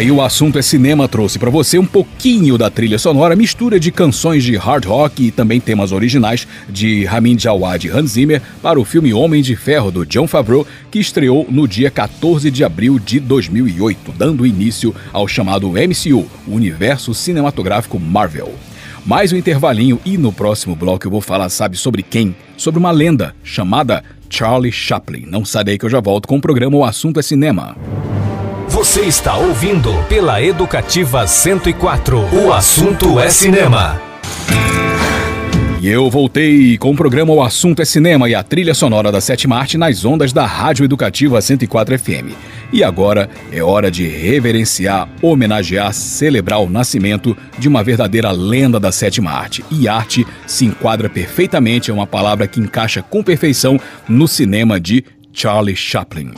[0.00, 3.92] Aí o assunto é cinema trouxe para você um pouquinho da trilha sonora, mistura de
[3.92, 8.80] canções de hard rock e também temas originais de Ramin Djawad e Hans Zimmer para
[8.80, 12.98] o filme Homem de Ferro do John Favreau, que estreou no dia 14 de abril
[12.98, 18.54] de 2008, dando início ao chamado MCU, Universo Cinematográfico Marvel.
[19.04, 22.34] Mais um intervalinho e no próximo bloco eu vou falar, sabe sobre quem?
[22.56, 25.26] Sobre uma lenda chamada Charlie Chaplin.
[25.26, 27.76] Não sai daí que eu já volto com o programa O Assunto é Cinema.
[28.70, 32.18] Você está ouvindo pela Educativa 104.
[32.32, 34.00] O assunto é cinema.
[35.80, 39.20] E eu voltei com o programa O Assunto é Cinema e a trilha sonora da
[39.20, 42.32] Sétima Arte nas ondas da Rádio Educativa 104 FM.
[42.72, 48.92] E agora é hora de reverenciar, homenagear, celebrar o nascimento de uma verdadeira lenda da
[48.92, 49.64] sétima arte.
[49.68, 55.04] E arte se enquadra perfeitamente, é uma palavra que encaixa com perfeição no cinema de
[55.32, 56.34] Charlie Chaplin.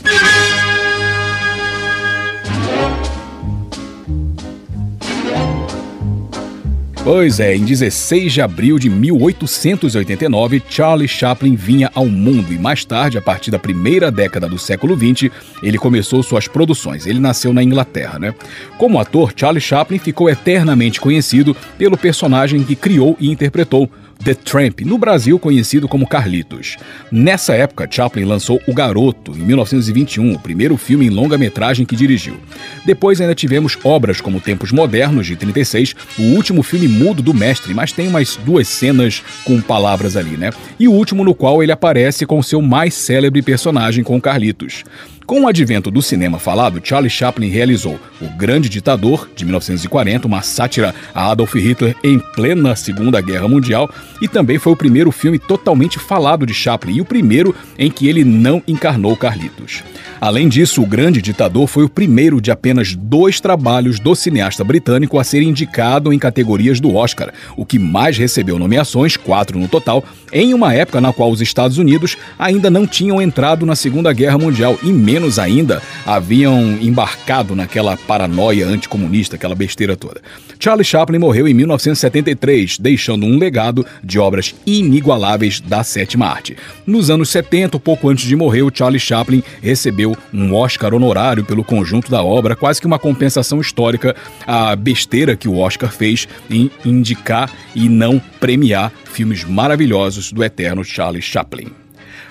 [7.05, 12.85] Pois é, em 16 de abril de 1889, Charlie Chaplin vinha ao mundo e mais
[12.85, 15.29] tarde, a partir da primeira década do século XX,
[15.65, 17.05] ele começou suas produções.
[17.05, 18.33] Ele nasceu na Inglaterra, né?
[18.79, 23.91] Como ator, Charlie Chaplin ficou eternamente conhecido pelo personagem que criou e interpretou,
[24.25, 26.77] The Tramp, no Brasil conhecido como Carlitos.
[27.11, 32.37] Nessa época, Chaplin lançou O Garoto, em 1921, o primeiro filme em longa-metragem que dirigiu.
[32.85, 37.75] Depois ainda tivemos obras como Tempos Modernos, de 36, o último filme mudo do mestre,
[37.75, 40.51] mas tem umas duas cenas com palavras ali, né?
[40.79, 44.85] E o último no qual ele aparece com seu mais célebre personagem com Carlitos.
[45.27, 50.43] Com o advento do cinema falado, Charlie Chaplin realizou O Grande Ditador, de 1940, uma
[50.43, 53.89] sátira a Adolf Hitler em plena Segunda Guerra Mundial,
[54.21, 58.09] e também foi o primeiro filme totalmente falado de Chaplin e o primeiro em que
[58.09, 59.83] ele não encarnou Carlitos.
[60.21, 65.19] Além disso, O Grande Ditador foi o primeiro de apenas dois trabalhos do cineasta britânico
[65.19, 70.05] a ser indicado em categorias do Oscar, o que mais recebeu nomeações, quatro no total,
[70.33, 74.39] em uma época na qual os Estados Unidos ainda não tinham entrado na Segunda Guerra
[74.39, 80.23] Mundial e menos ainda haviam embarcado naquela paranoia anticomunista, aquela besteira toda.
[80.59, 86.57] Charlie Chaplin morreu em 1973, deixando um legado de obras inigualáveis da sétima arte.
[86.87, 91.63] Nos anos 70, pouco antes de morrer, o Charlie Chaplin recebeu um Oscar honorário pelo
[91.63, 96.71] conjunto da obra, quase que uma compensação histórica à besteira que o Oscar fez em
[96.87, 101.82] indicar e não premiar filmes maravilhosos do eterno Charlie Chaplin.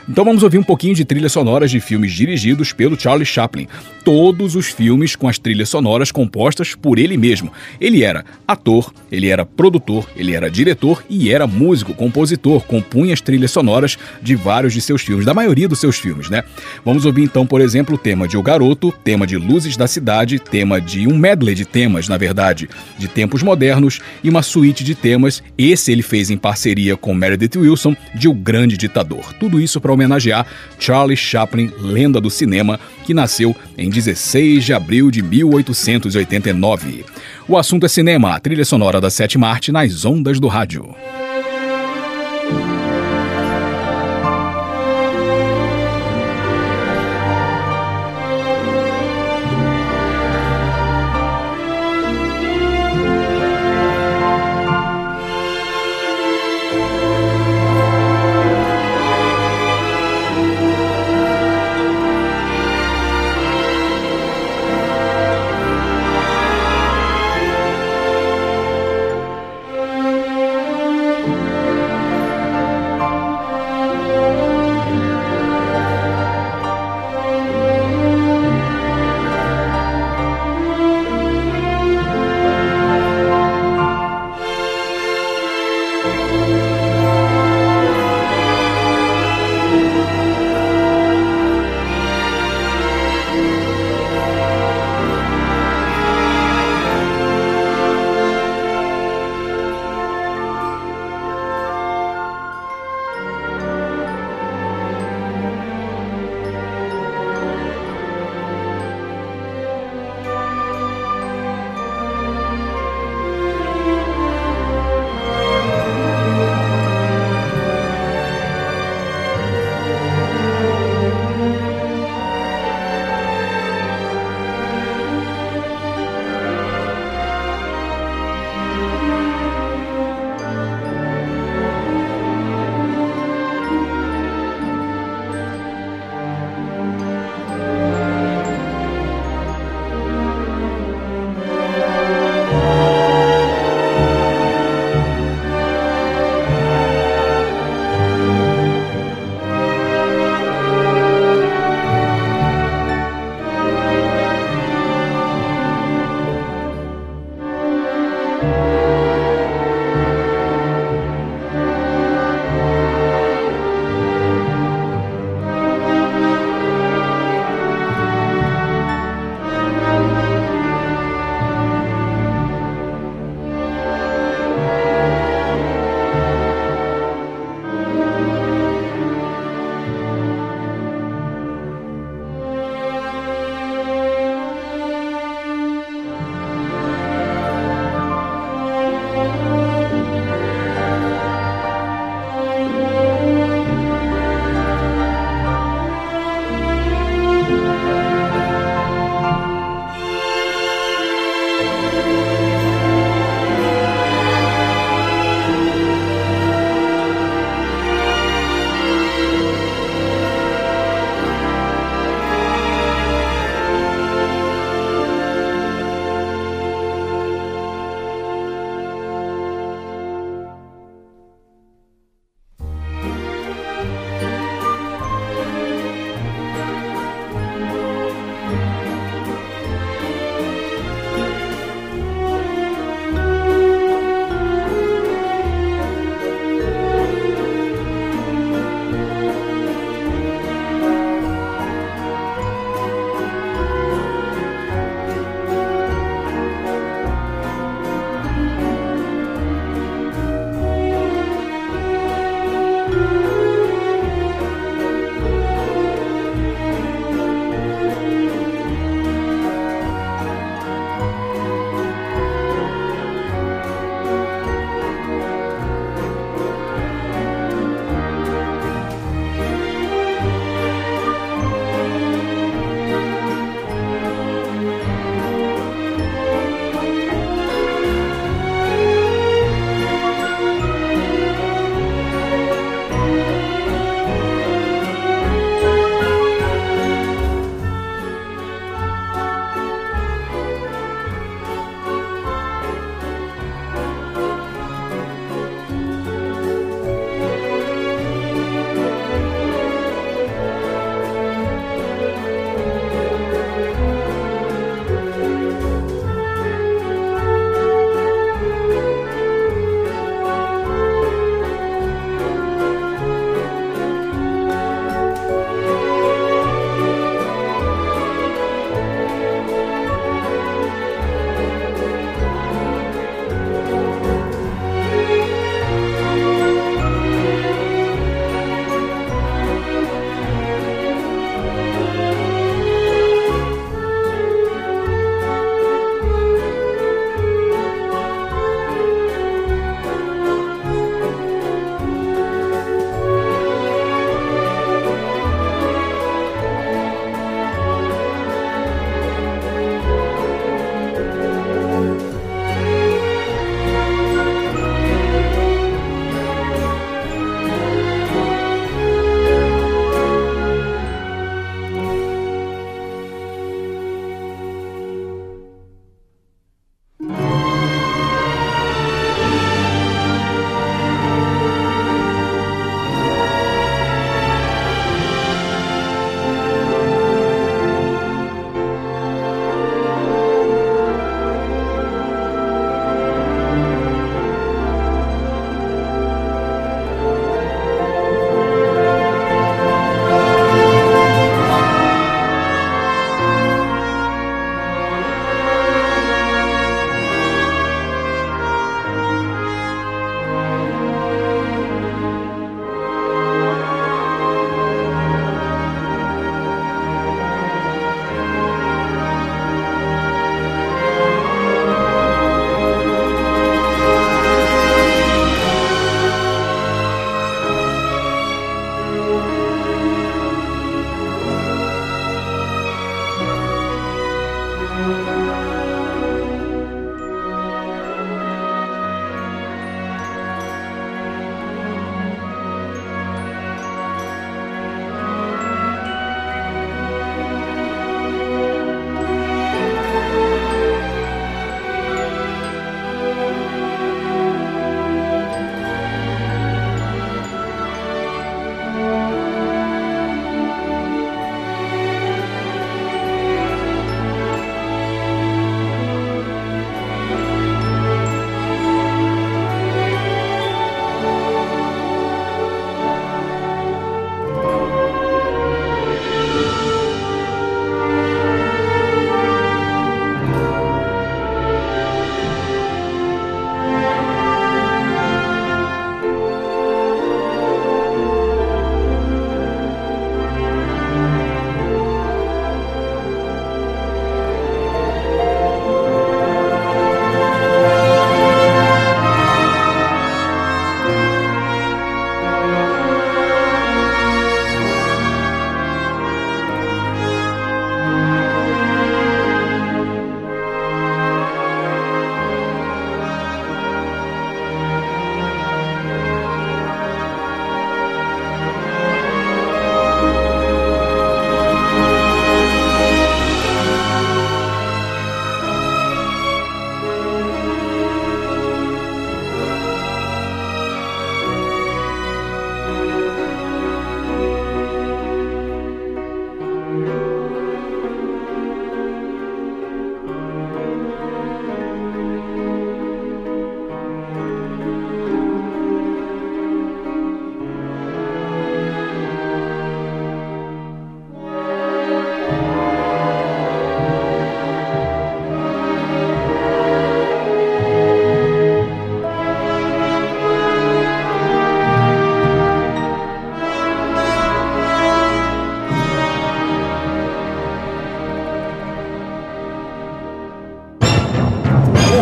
[0.10, 3.68] Então vamos ouvir um pouquinho de trilhas sonoras de filmes dirigidos pelo Charlie Chaplin.
[4.04, 7.52] Todos os filmes com as trilhas sonoras compostas por ele mesmo.
[7.80, 13.22] Ele era ator, ele era produtor, ele era diretor e era músico, compositor, compunha as
[13.22, 16.44] trilhas sonoras de vários de seus filmes, da maioria dos seus filmes, né?
[16.84, 20.40] Vamos ouvir então, por exemplo, o tema de O Garoto, tema de Luzes da Cidade,
[20.40, 24.96] tema de um medley de temas, na verdade, de tempos modernos e uma suíte de
[24.96, 25.44] temas.
[25.58, 29.34] Esse ele fez em parceria com Meredith Wilson de O Grande Ditador.
[29.40, 30.46] Tudo isso para homenagear
[30.80, 37.06] Charlie Chaplin, lenda do cinema, que nasceu em 16 de abril de 1889.
[37.48, 40.96] O assunto é cinema, a trilha sonora da sétima arte nas ondas do rádio.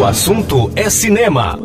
[0.10, 1.60] Assunto é cinema.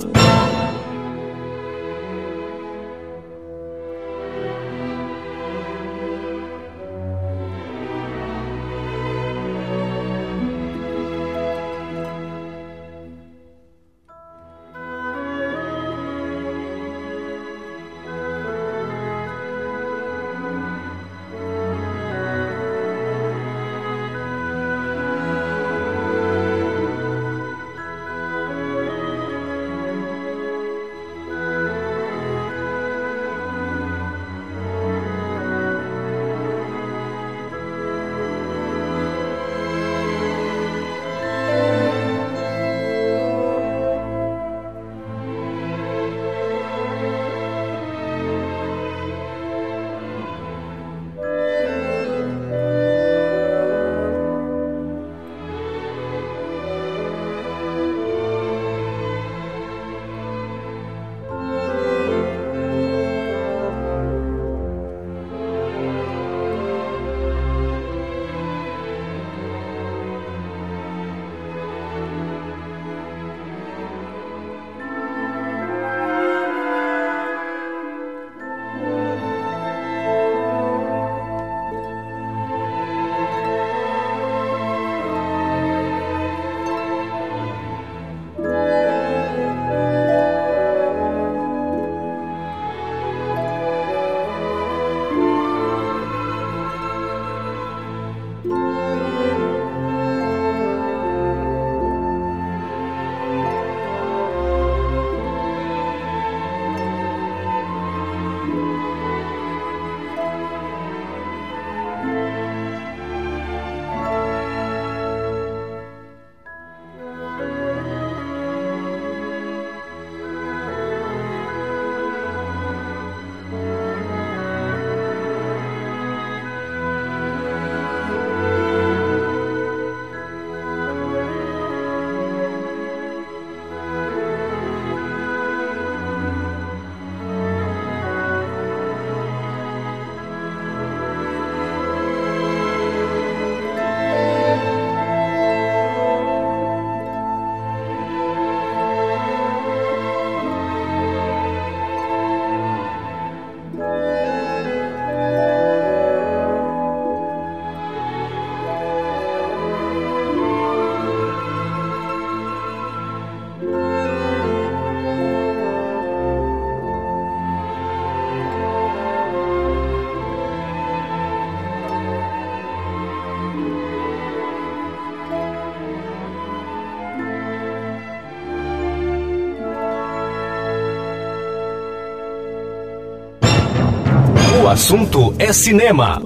[184.75, 186.21] Assunto é cinema.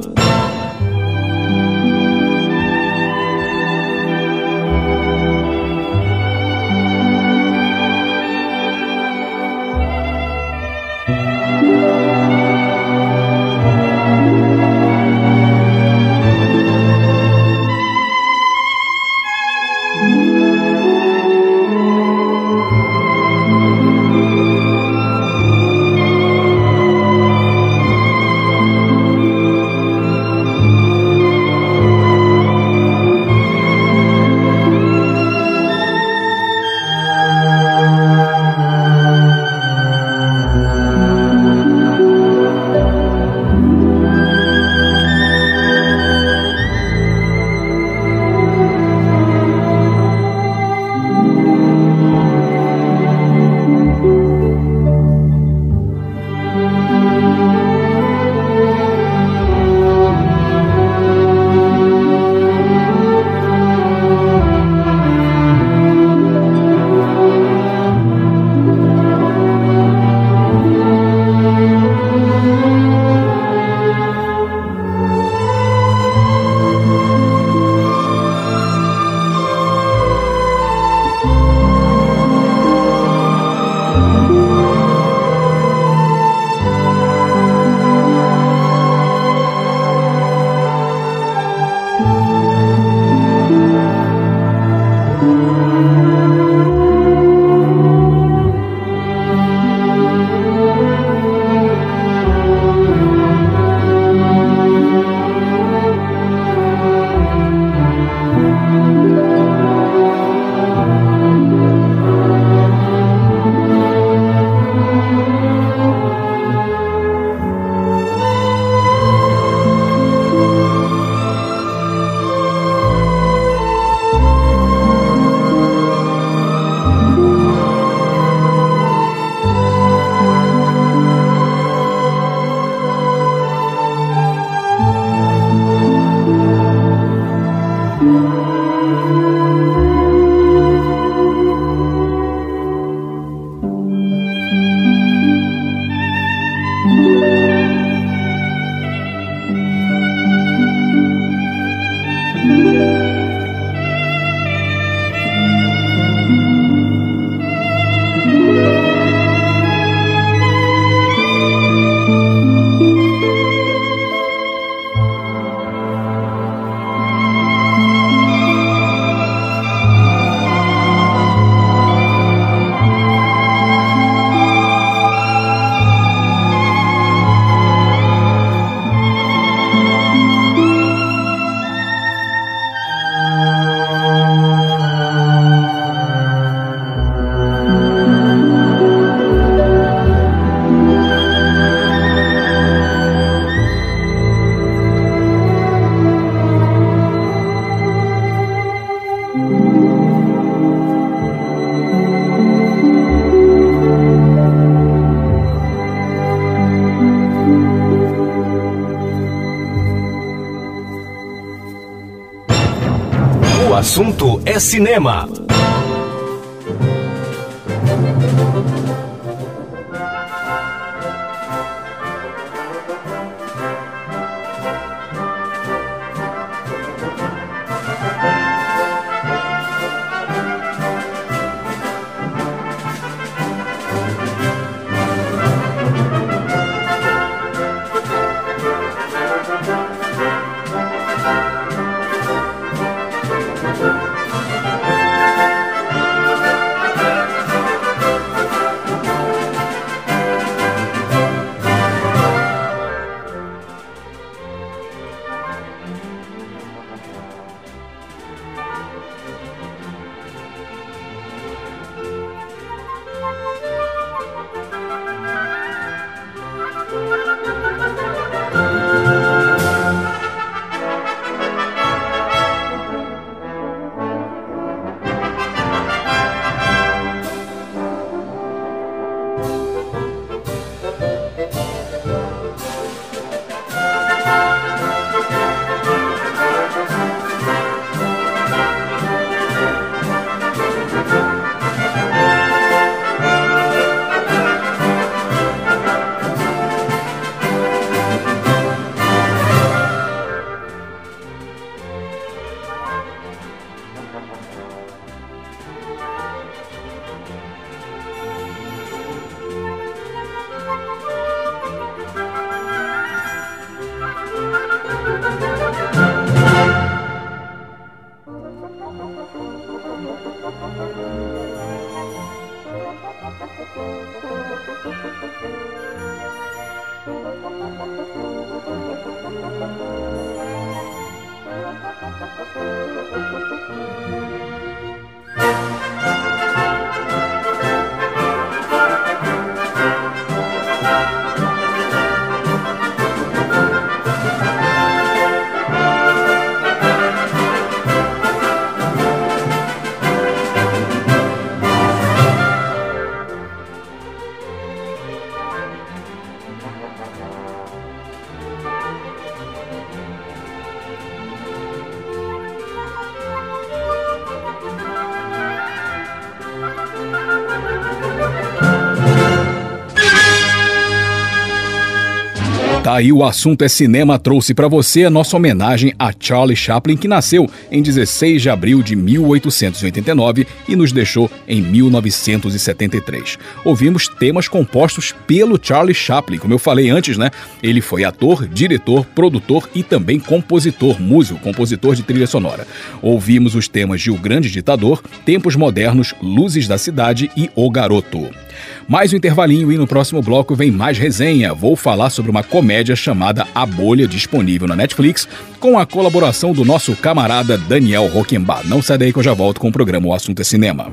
[214.48, 215.27] É cinema.
[372.98, 377.06] Aí o assunto é cinema trouxe para você a nossa homenagem a Charlie Chaplin que
[377.06, 383.38] nasceu em 16 de abril de 1889 e nos deixou em 1973.
[383.64, 387.30] Ouvimos temas compostos pelo Charlie Chaplin, como eu falei antes, né?
[387.62, 392.66] Ele foi ator, diretor, produtor e também compositor, músico, compositor de trilha sonora.
[393.00, 398.28] Ouvimos os temas de O Grande Ditador, Tempos Modernos, Luzes da Cidade e O Garoto.
[398.86, 401.55] Mais um intervalinho e no próximo bloco vem mais resenha.
[401.55, 405.28] Vou falar sobre uma comédia chamada A Bolha, disponível na Netflix,
[405.60, 408.66] com a colaboração do nosso camarada Daniel Roquembar.
[408.66, 410.90] Não sai daí que eu já volto com o programa O Assunto é Cinema.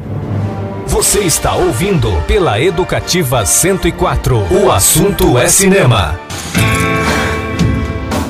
[0.88, 4.64] Você está ouvindo pela Educativa 104.
[4.64, 6.18] O assunto é cinema.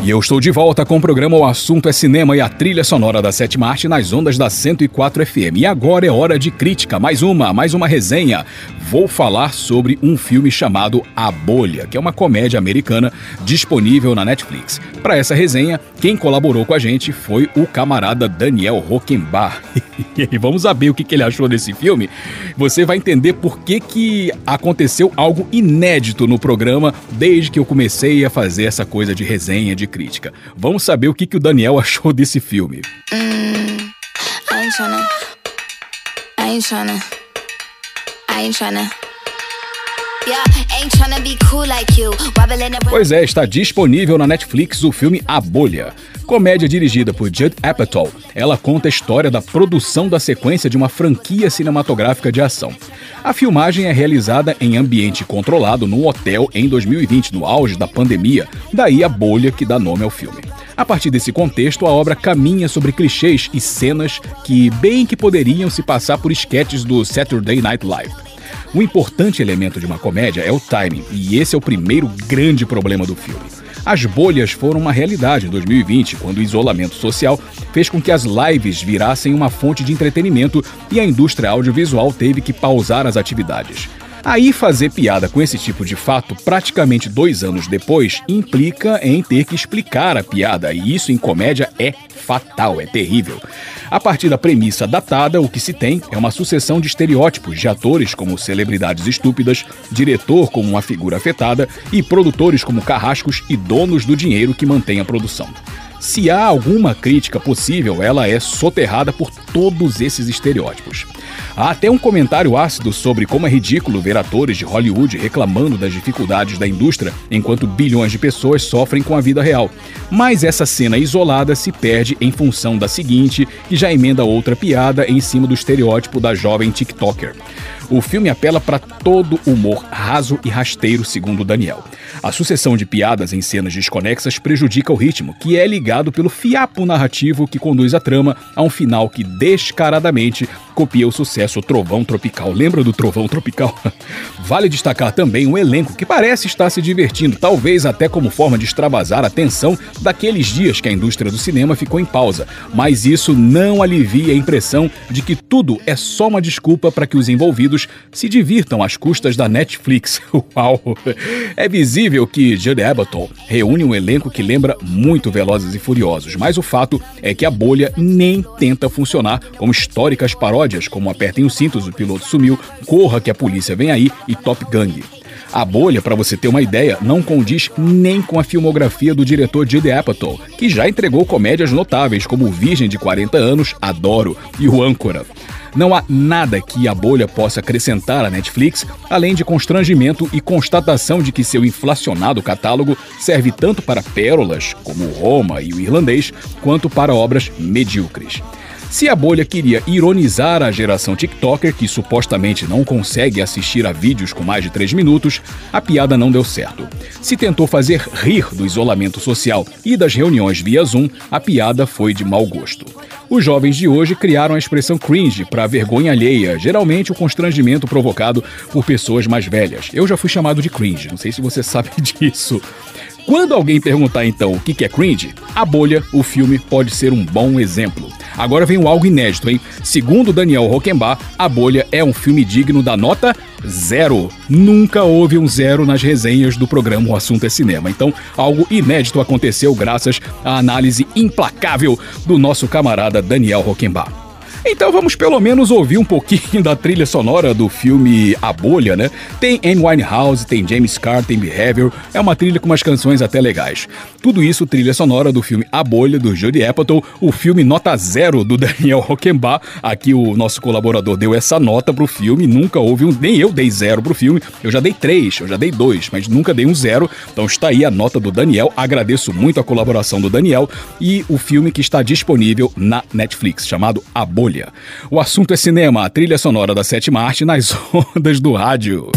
[0.06, 2.84] E eu estou de volta com o programa O Assunto é Cinema e a trilha
[2.84, 5.56] sonora da Sétima Arte nas ondas da 104 FM.
[5.56, 8.45] E agora é hora de crítica, mais uma, mais uma resenha.
[8.88, 13.11] Vou falar sobre um filme chamado A Bolha, que é uma comédia americana
[13.44, 14.80] disponível na Netflix.
[15.02, 19.60] Para essa resenha, quem colaborou com a gente foi o camarada Daniel Rockenbach.
[20.15, 22.11] e vamos saber o que ele achou desse filme.
[22.56, 28.23] Você vai entender por que, que aconteceu algo inédito no programa desde que eu comecei
[28.23, 30.34] a fazer essa coisa de resenha, de crítica.
[30.58, 32.82] Vamos saber o que, que o Daniel achou desse filme.
[33.14, 33.78] Mm,
[34.52, 35.08] I ain't tryna.
[36.38, 37.02] I ain't tryna.
[38.30, 39.05] I ain't tryna.
[42.89, 45.93] Pois é, está disponível na Netflix o filme A Bolha.
[46.26, 50.89] Comédia dirigida por Judd Apatow, ela conta a história da produção da sequência de uma
[50.89, 52.76] franquia cinematográfica de ação.
[53.23, 58.47] A filmagem é realizada em ambiente controlado num hotel em 2020, no auge da pandemia,
[58.73, 60.41] daí a bolha que dá nome ao filme.
[60.76, 65.69] A partir desse contexto, a obra caminha sobre clichês e cenas que bem que poderiam
[65.69, 68.24] se passar por esquetes do Saturday Night Live.
[68.76, 72.65] O importante elemento de uma comédia é o timing, e esse é o primeiro grande
[72.65, 73.39] problema do filme.
[73.85, 77.39] As bolhas foram uma realidade em 2020, quando o isolamento social
[77.72, 80.61] fez com que as lives virassem uma fonte de entretenimento
[80.91, 83.88] e a indústria audiovisual teve que pausar as atividades.
[84.26, 89.45] Aí fazer piada com esse tipo de fato praticamente dois anos depois implica em ter
[89.45, 93.39] que explicar a piada, e isso em comédia é fatal, é terrível.
[93.89, 97.68] A partir da premissa datada, o que se tem é uma sucessão de estereótipos de
[97.68, 104.06] atores como celebridades estúpidas, diretor como uma figura afetada e produtores como carrascos e donos
[104.06, 105.47] do dinheiro que mantém a produção.
[106.06, 111.07] Se há alguma crítica possível, ela é soterrada por todos esses estereótipos.
[111.57, 115.91] Há até um comentário ácido sobre como é ridículo ver atores de Hollywood reclamando das
[115.91, 119.72] dificuldades da indústria enquanto bilhões de pessoas sofrem com a vida real.
[120.11, 125.07] Mas essa cena isolada se perde em função da seguinte, que já emenda outra piada
[125.07, 127.34] em cima do estereótipo da jovem TikToker.
[127.90, 131.84] O filme apela para todo humor raso e rasteiro, segundo Daniel.
[132.24, 136.86] A sucessão de piadas em cenas desconexas prejudica o ritmo, que é ligado pelo fiapo
[136.86, 142.52] narrativo que conduz a trama a um final que descaradamente copia o sucesso Trovão Tropical.
[142.52, 143.78] Lembra do Trovão Tropical?
[144.40, 148.66] vale destacar também um elenco que parece estar se divertindo, talvez até como forma de
[148.66, 152.48] extravasar a tensão daqueles dias que a indústria do cinema ficou em pausa.
[152.74, 157.18] Mas isso não alivia a impressão de que tudo é só uma desculpa para que
[157.18, 157.74] os envolvidos
[158.11, 160.22] se divirtam às custas da Netflix.
[160.56, 160.97] Uau!
[161.56, 166.57] É visível que Judd Apatow reúne um elenco que lembra muito Velozes e Furiosos, mas
[166.57, 171.56] o fato é que a bolha nem tenta funcionar como históricas paródias como Apertem os
[171.56, 175.03] Cintos, o piloto sumiu, Corra que a polícia vem aí e Top Gang.
[175.56, 179.65] A bolha, para você ter uma ideia, não condiz nem com a filmografia do diretor
[179.65, 184.84] Judd Apatow, que já entregou comédias notáveis como Virgem de 40 anos, Adoro e O
[184.84, 185.26] Âncora.
[185.73, 191.23] Não há nada que a bolha possa acrescentar à Netflix, além de constrangimento e constatação
[191.23, 196.90] de que seu inflacionado catálogo serve tanto para pérolas, como Roma e o Irlandês, quanto
[196.90, 198.41] para obras medíocres.
[198.96, 204.32] Se a bolha queria ironizar a geração TikToker, que supostamente não consegue assistir a vídeos
[204.32, 205.42] com mais de 3 minutos,
[205.74, 206.88] a piada não deu certo.
[207.22, 212.14] Se tentou fazer rir do isolamento social e das reuniões via Zoom, a piada foi
[212.14, 212.86] de mau gosto.
[213.30, 218.42] Os jovens de hoje criaram a expressão cringe para vergonha alheia, geralmente o constrangimento provocado
[218.72, 219.90] por pessoas mais velhas.
[219.94, 222.62] Eu já fui chamado de cringe, não sei se você sabe disso.
[223.26, 227.26] Quando alguém perguntar então o que é cringe, A Bolha, o filme, pode ser um
[227.26, 228.07] bom exemplo.
[228.38, 229.60] Agora vem algo inédito, hein?
[229.84, 233.35] Segundo Daniel Rockenbach, A Bolha é um filme digno da nota
[233.65, 234.30] zero.
[234.47, 237.89] Nunca houve um zero nas resenhas do programa O Assunto é Cinema.
[237.89, 244.24] Então, algo inédito aconteceu graças à análise implacável do nosso camarada Daniel Rockenbach.
[244.68, 249.12] Então vamos pelo menos ouvir um pouquinho da trilha sonora do filme A Bolha, né?
[249.40, 253.40] Tem Amy Winehouse, tem James Carr, tem Behavior, é uma trilha com umas canções até
[253.40, 253.88] legais.
[254.24, 258.44] Tudo isso trilha sonora do filme A Bolha, do Judy Apatow, o filme nota zero
[258.44, 259.64] do Daniel Rockenbach.
[259.84, 263.70] Aqui o nosso colaborador deu essa nota pro filme, nunca houve um, nem eu dei
[263.70, 266.74] zero pro filme, eu já dei três, eu já dei dois, mas nunca dei um
[266.74, 270.68] zero, então está aí a nota do Daniel, agradeço muito a colaboração do Daniel
[271.00, 274.55] e o filme que está disponível na Netflix, chamado A Bolha.
[275.10, 277.76] O assunto é cinema, a trilha sonora da sétima arte nas
[278.15, 279.11] ondas do rádio.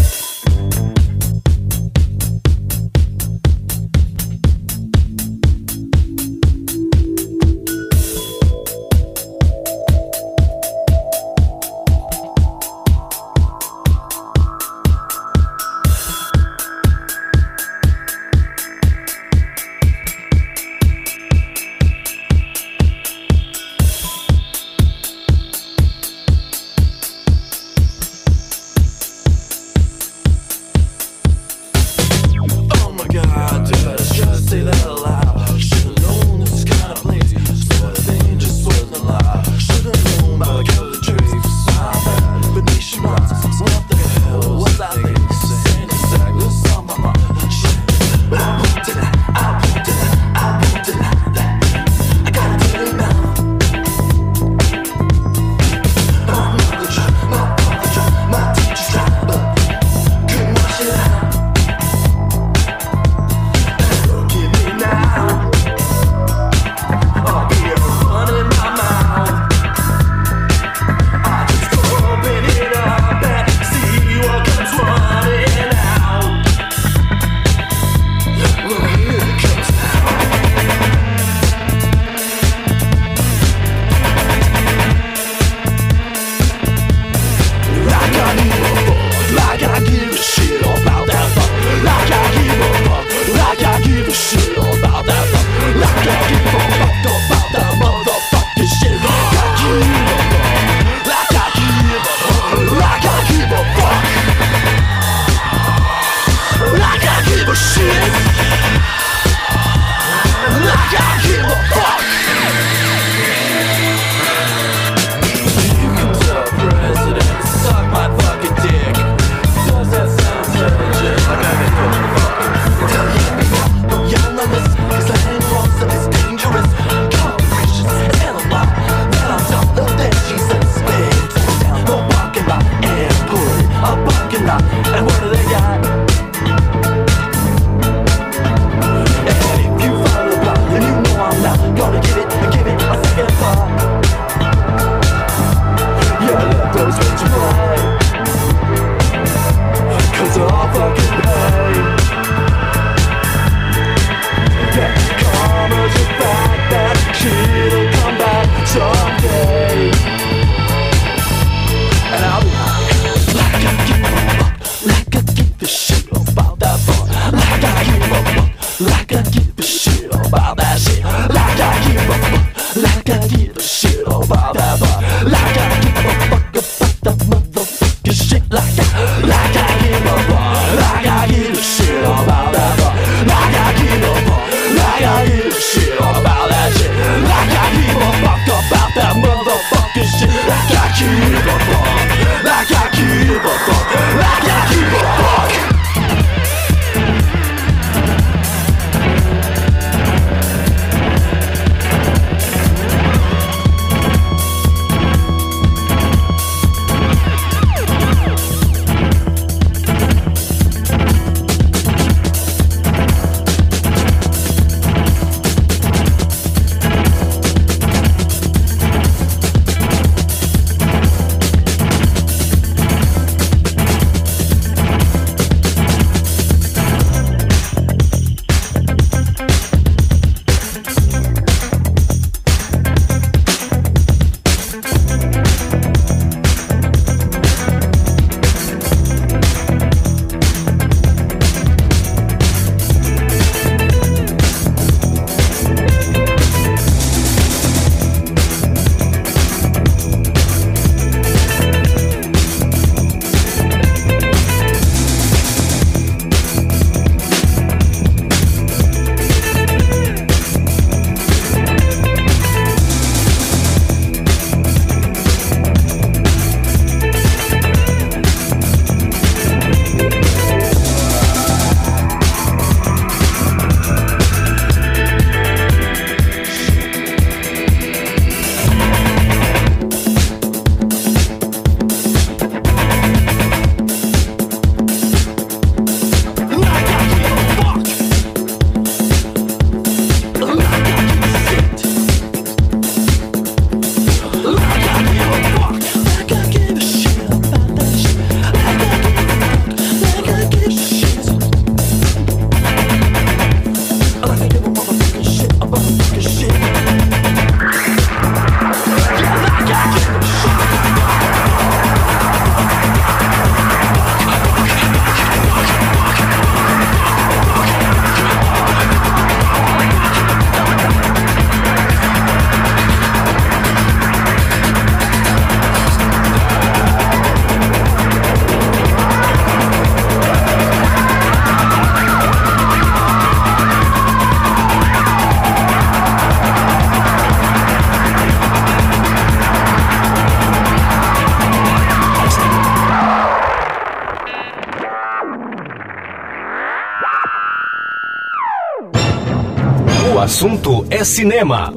[350.28, 351.72] Assunto é cinema.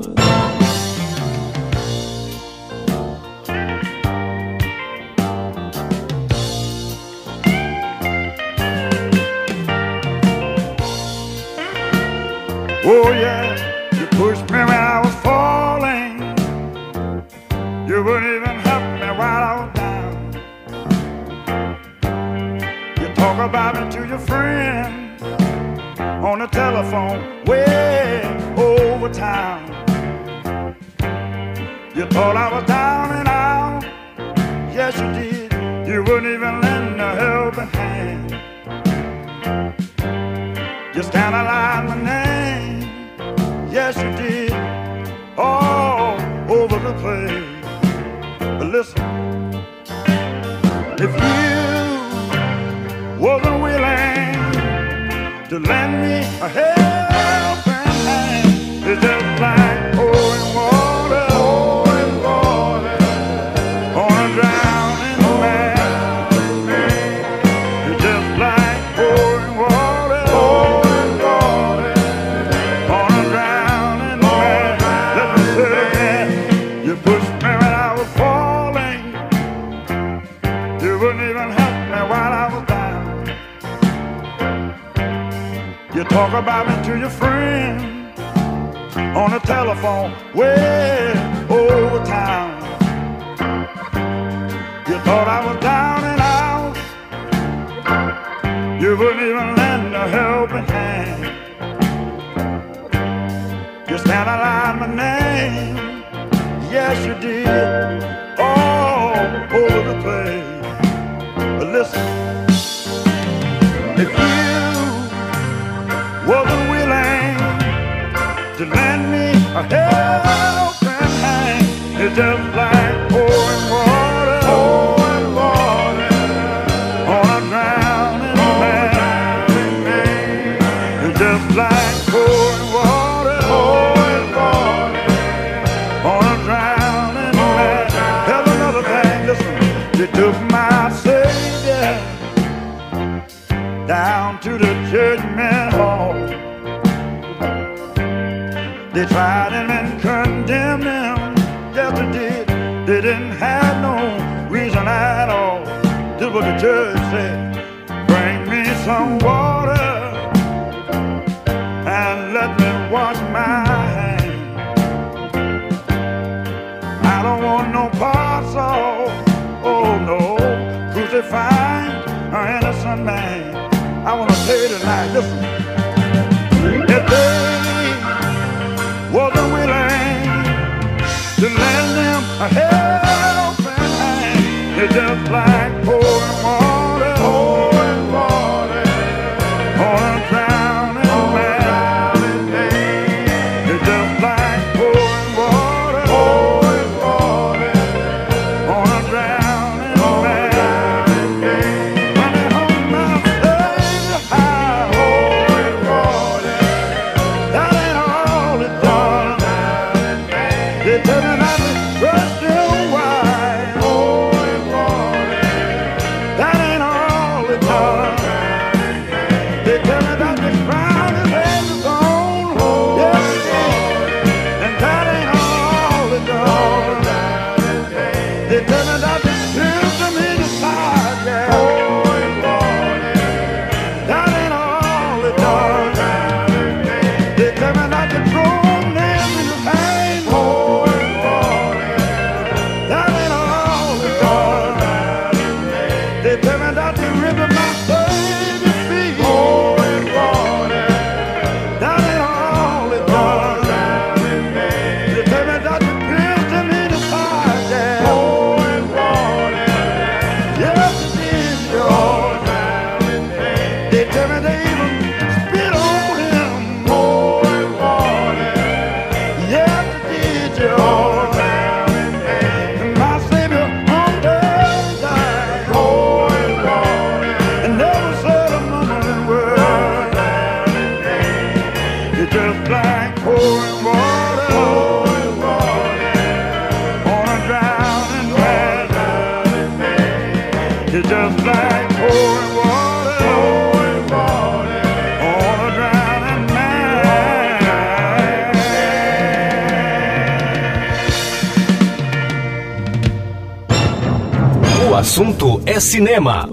[304.87, 306.47] O assunto é cinema.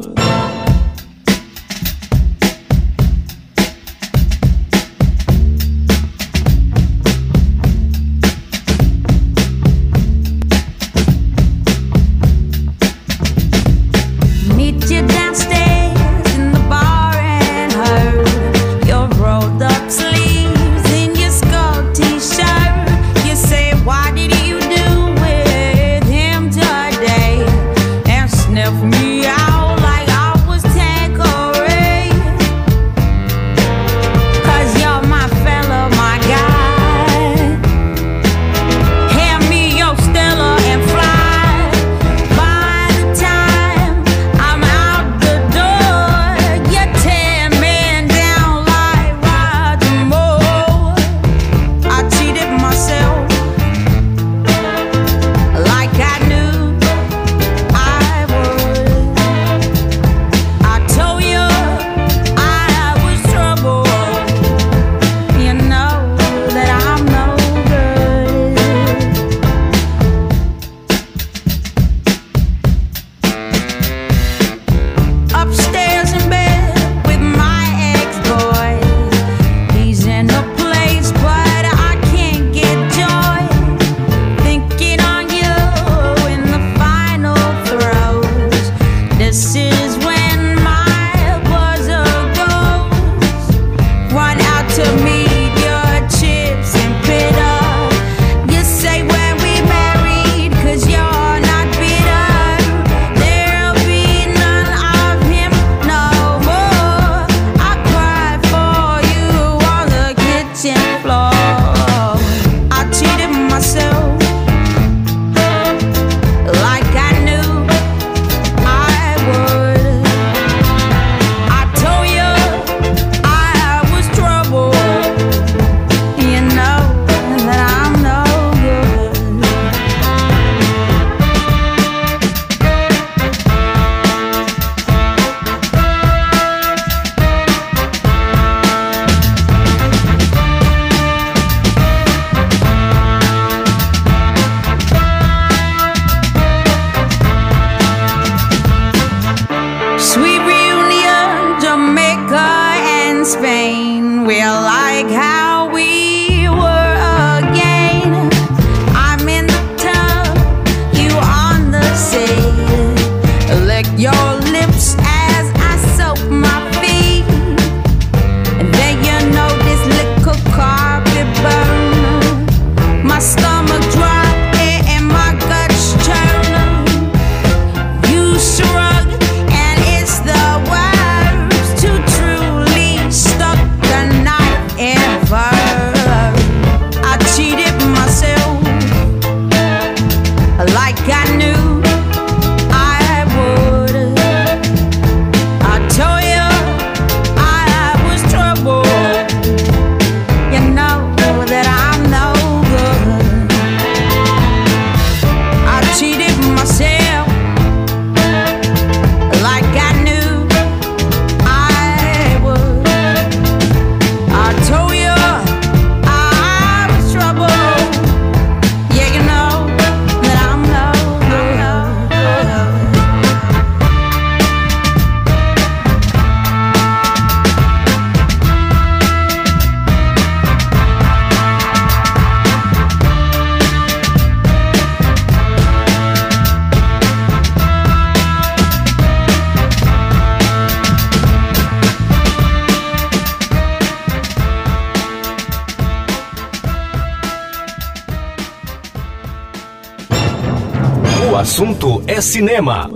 [252.08, 252.90] É cinema.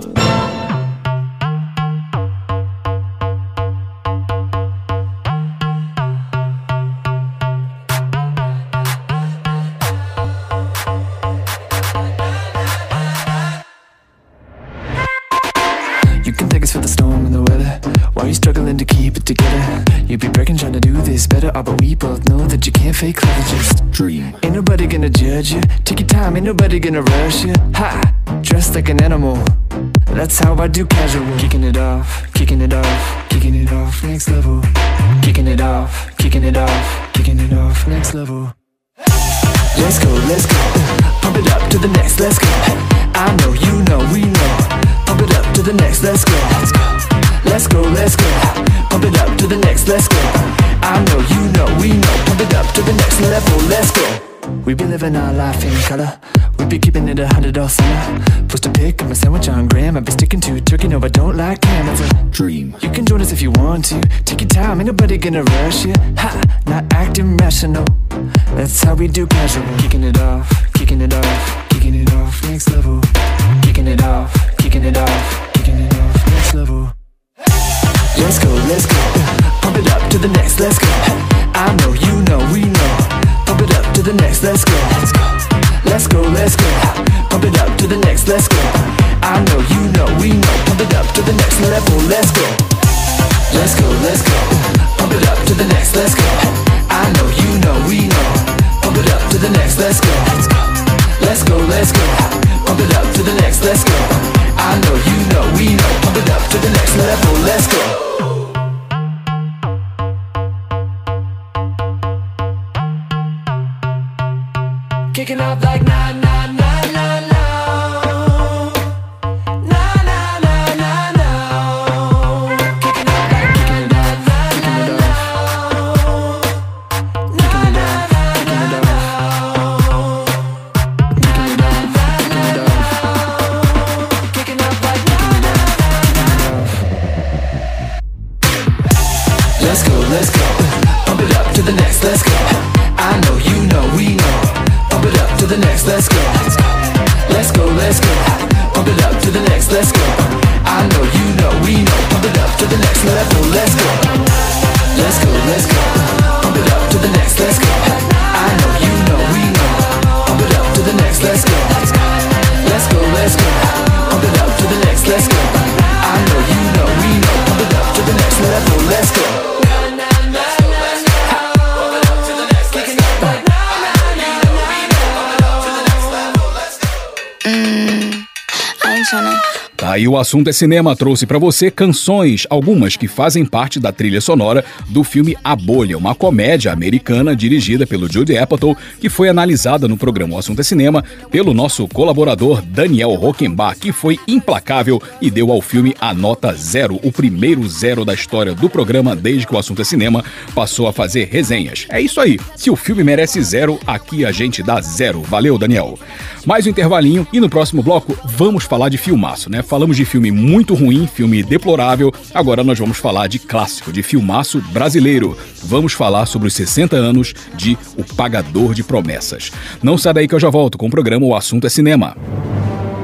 [180.03, 184.19] Aí o assunto é cinema trouxe pra você canções, algumas que fazem parte da trilha
[184.19, 189.87] sonora do filme A Bolha, uma comédia americana dirigida pelo Judy Apatow, que foi analisada
[189.87, 195.31] no programa O Assunto é Cinema pelo nosso colaborador Daniel Rockenbach, que foi implacável e
[195.31, 199.55] deu ao filme a nota zero, o primeiro zero da história do programa desde que
[199.55, 200.21] o Assunto é Cinema
[200.53, 201.85] passou a fazer resenhas.
[201.87, 202.37] É isso aí.
[202.57, 205.21] Se o filme merece zero, aqui a gente dá zero.
[205.21, 205.97] Valeu, Daniel.
[206.45, 209.61] Mais um intervalinho e no próximo bloco vamos falar de filmaço, né?
[209.63, 212.13] Falamos de filme muito ruim, filme deplorável.
[212.33, 215.37] Agora nós vamos falar de clássico, de filmaço brasileiro.
[215.63, 219.51] Vamos falar sobre os 60 anos de O Pagador de Promessas.
[219.81, 222.15] Não sai daí que eu já volto com o programa O Assunto é Cinema.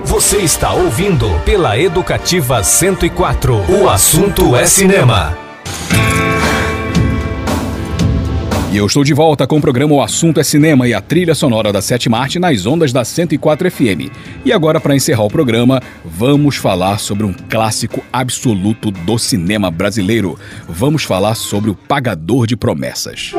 [0.06, 3.53] Você está ouvindo pela Educativa 104.
[3.70, 5.38] O assunto é cinema.
[8.72, 11.34] E eu estou de volta com o programa O Assunto é Cinema e a trilha
[11.34, 14.14] sonora da Sete Marte nas ondas da 104 FM.
[14.46, 20.38] E agora, para encerrar o programa, vamos falar sobre um clássico absoluto do cinema brasileiro.
[20.68, 23.34] Vamos falar sobre O Pagador de Promessas.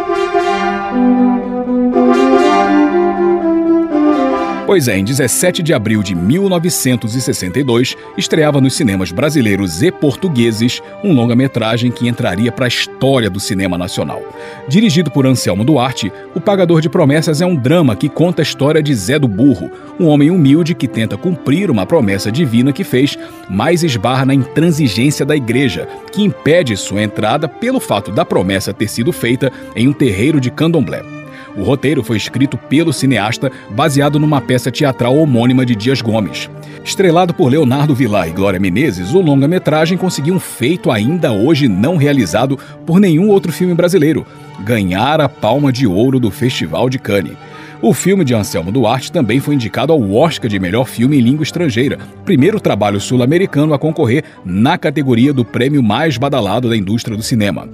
[4.71, 11.13] Pois é, em 17 de abril de 1962, estreava nos cinemas brasileiros e portugueses um
[11.13, 14.23] longa-metragem que entraria para a história do cinema nacional.
[14.69, 18.81] Dirigido por Anselmo Duarte, O Pagador de Promessas é um drama que conta a história
[18.81, 19.69] de Zé do Burro,
[19.99, 23.19] um homem humilde que tenta cumprir uma promessa divina que fez,
[23.49, 28.87] mas esbarra na intransigência da igreja, que impede sua entrada pelo fato da promessa ter
[28.87, 31.20] sido feita em um terreiro de candomblé.
[31.57, 36.49] O roteiro foi escrito pelo cineasta, baseado numa peça teatral homônima de Dias Gomes.
[36.85, 41.97] Estrelado por Leonardo Vilar e Glória Menezes, o longa-metragem conseguiu um feito ainda hoje não
[41.97, 44.27] realizado por nenhum outro filme brasileiro:
[44.61, 47.37] ganhar a palma de ouro do Festival de Cannes.
[47.83, 51.43] O filme de Anselmo Duarte também foi indicado ao Oscar de melhor filme em língua
[51.43, 57.23] estrangeira, primeiro trabalho sul-americano a concorrer na categoria do prêmio mais badalado da indústria do
[57.23, 57.69] cinema.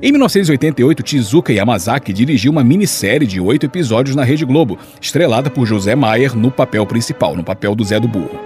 [0.00, 5.66] Em 1988, Tizuka Yamazaki dirigiu uma minissérie de oito episódios na Rede Globo, estrelada por
[5.66, 8.38] José Maier no papel principal, no papel do Zé do Burro.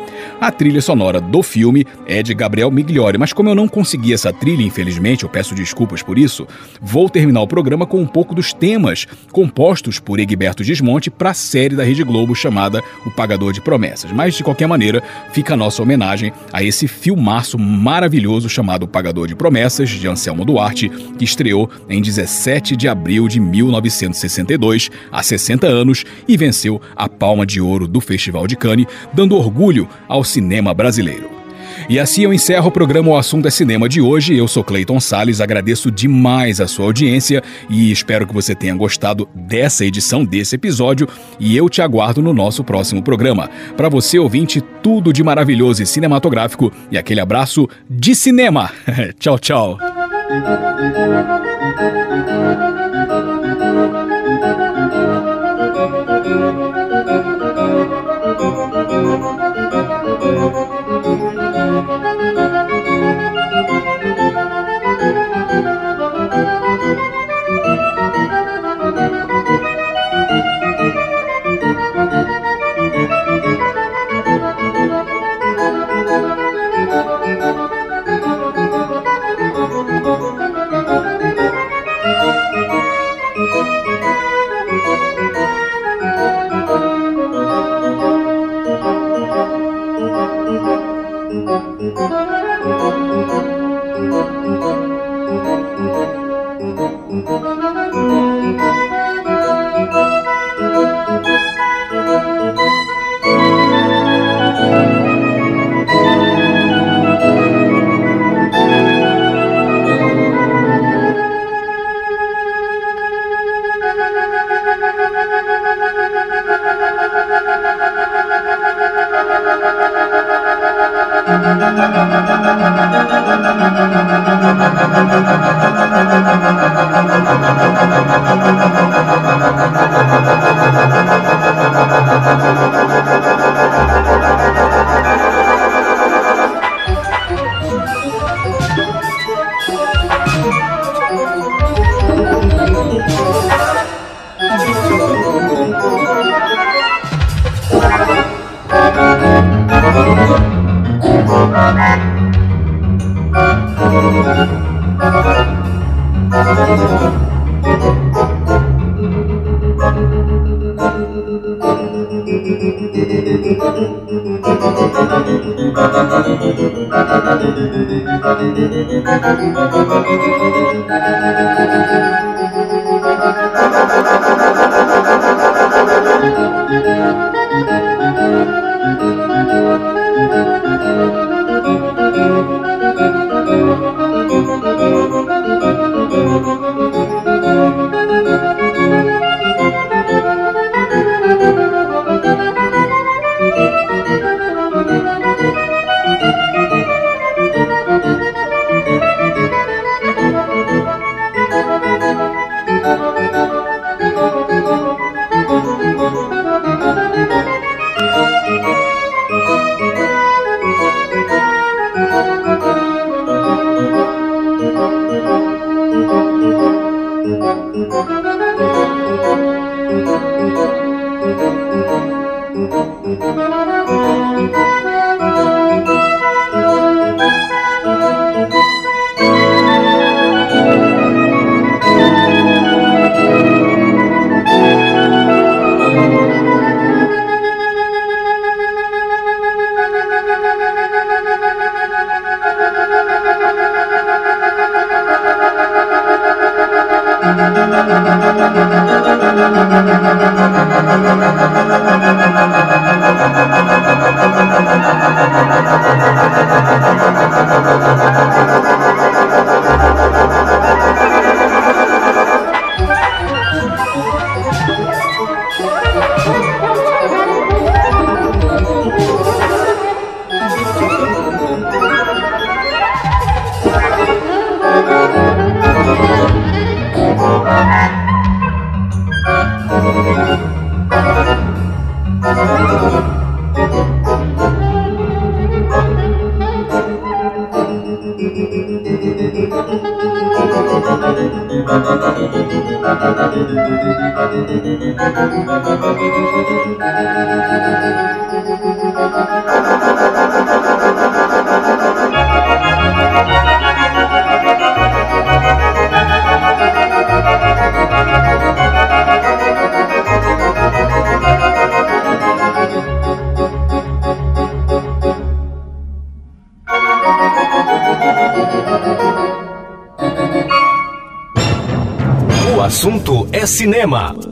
[0.43, 4.33] A trilha sonora do filme é de Gabriel Migliori, mas como eu não consegui essa
[4.33, 6.49] trilha, infelizmente, eu peço desculpas por isso,
[6.81, 11.35] vou terminar o programa com um pouco dos temas compostos por Egberto Gismonte para a
[11.35, 14.11] série da Rede Globo chamada O Pagador de Promessas.
[14.11, 15.01] Mas, de qualquer maneira,
[15.33, 20.45] fica a nossa homenagem a esse filmaço maravilhoso chamado O Pagador de Promessas, de Anselmo
[20.45, 27.09] Duarte, que estreou em 17 de abril de 1962, há 60 anos, e venceu a
[27.09, 31.43] Palma de Ouro do Festival de Cannes, dando orgulho ao cinema brasileiro.
[31.89, 34.37] E assim eu encerro o programa O Assunto é Cinema de hoje.
[34.37, 39.29] Eu sou Clayton Sales, agradeço demais a sua audiência e espero que você tenha gostado
[39.35, 43.51] dessa edição desse episódio e eu te aguardo no nosso próximo programa.
[43.77, 48.71] Para você ouvinte, tudo de maravilhoso e cinematográfico e aquele abraço de cinema.
[49.19, 49.79] tchau, tchau.
[291.73, 291.75] O
[322.83, 324.32] assunto é cinema.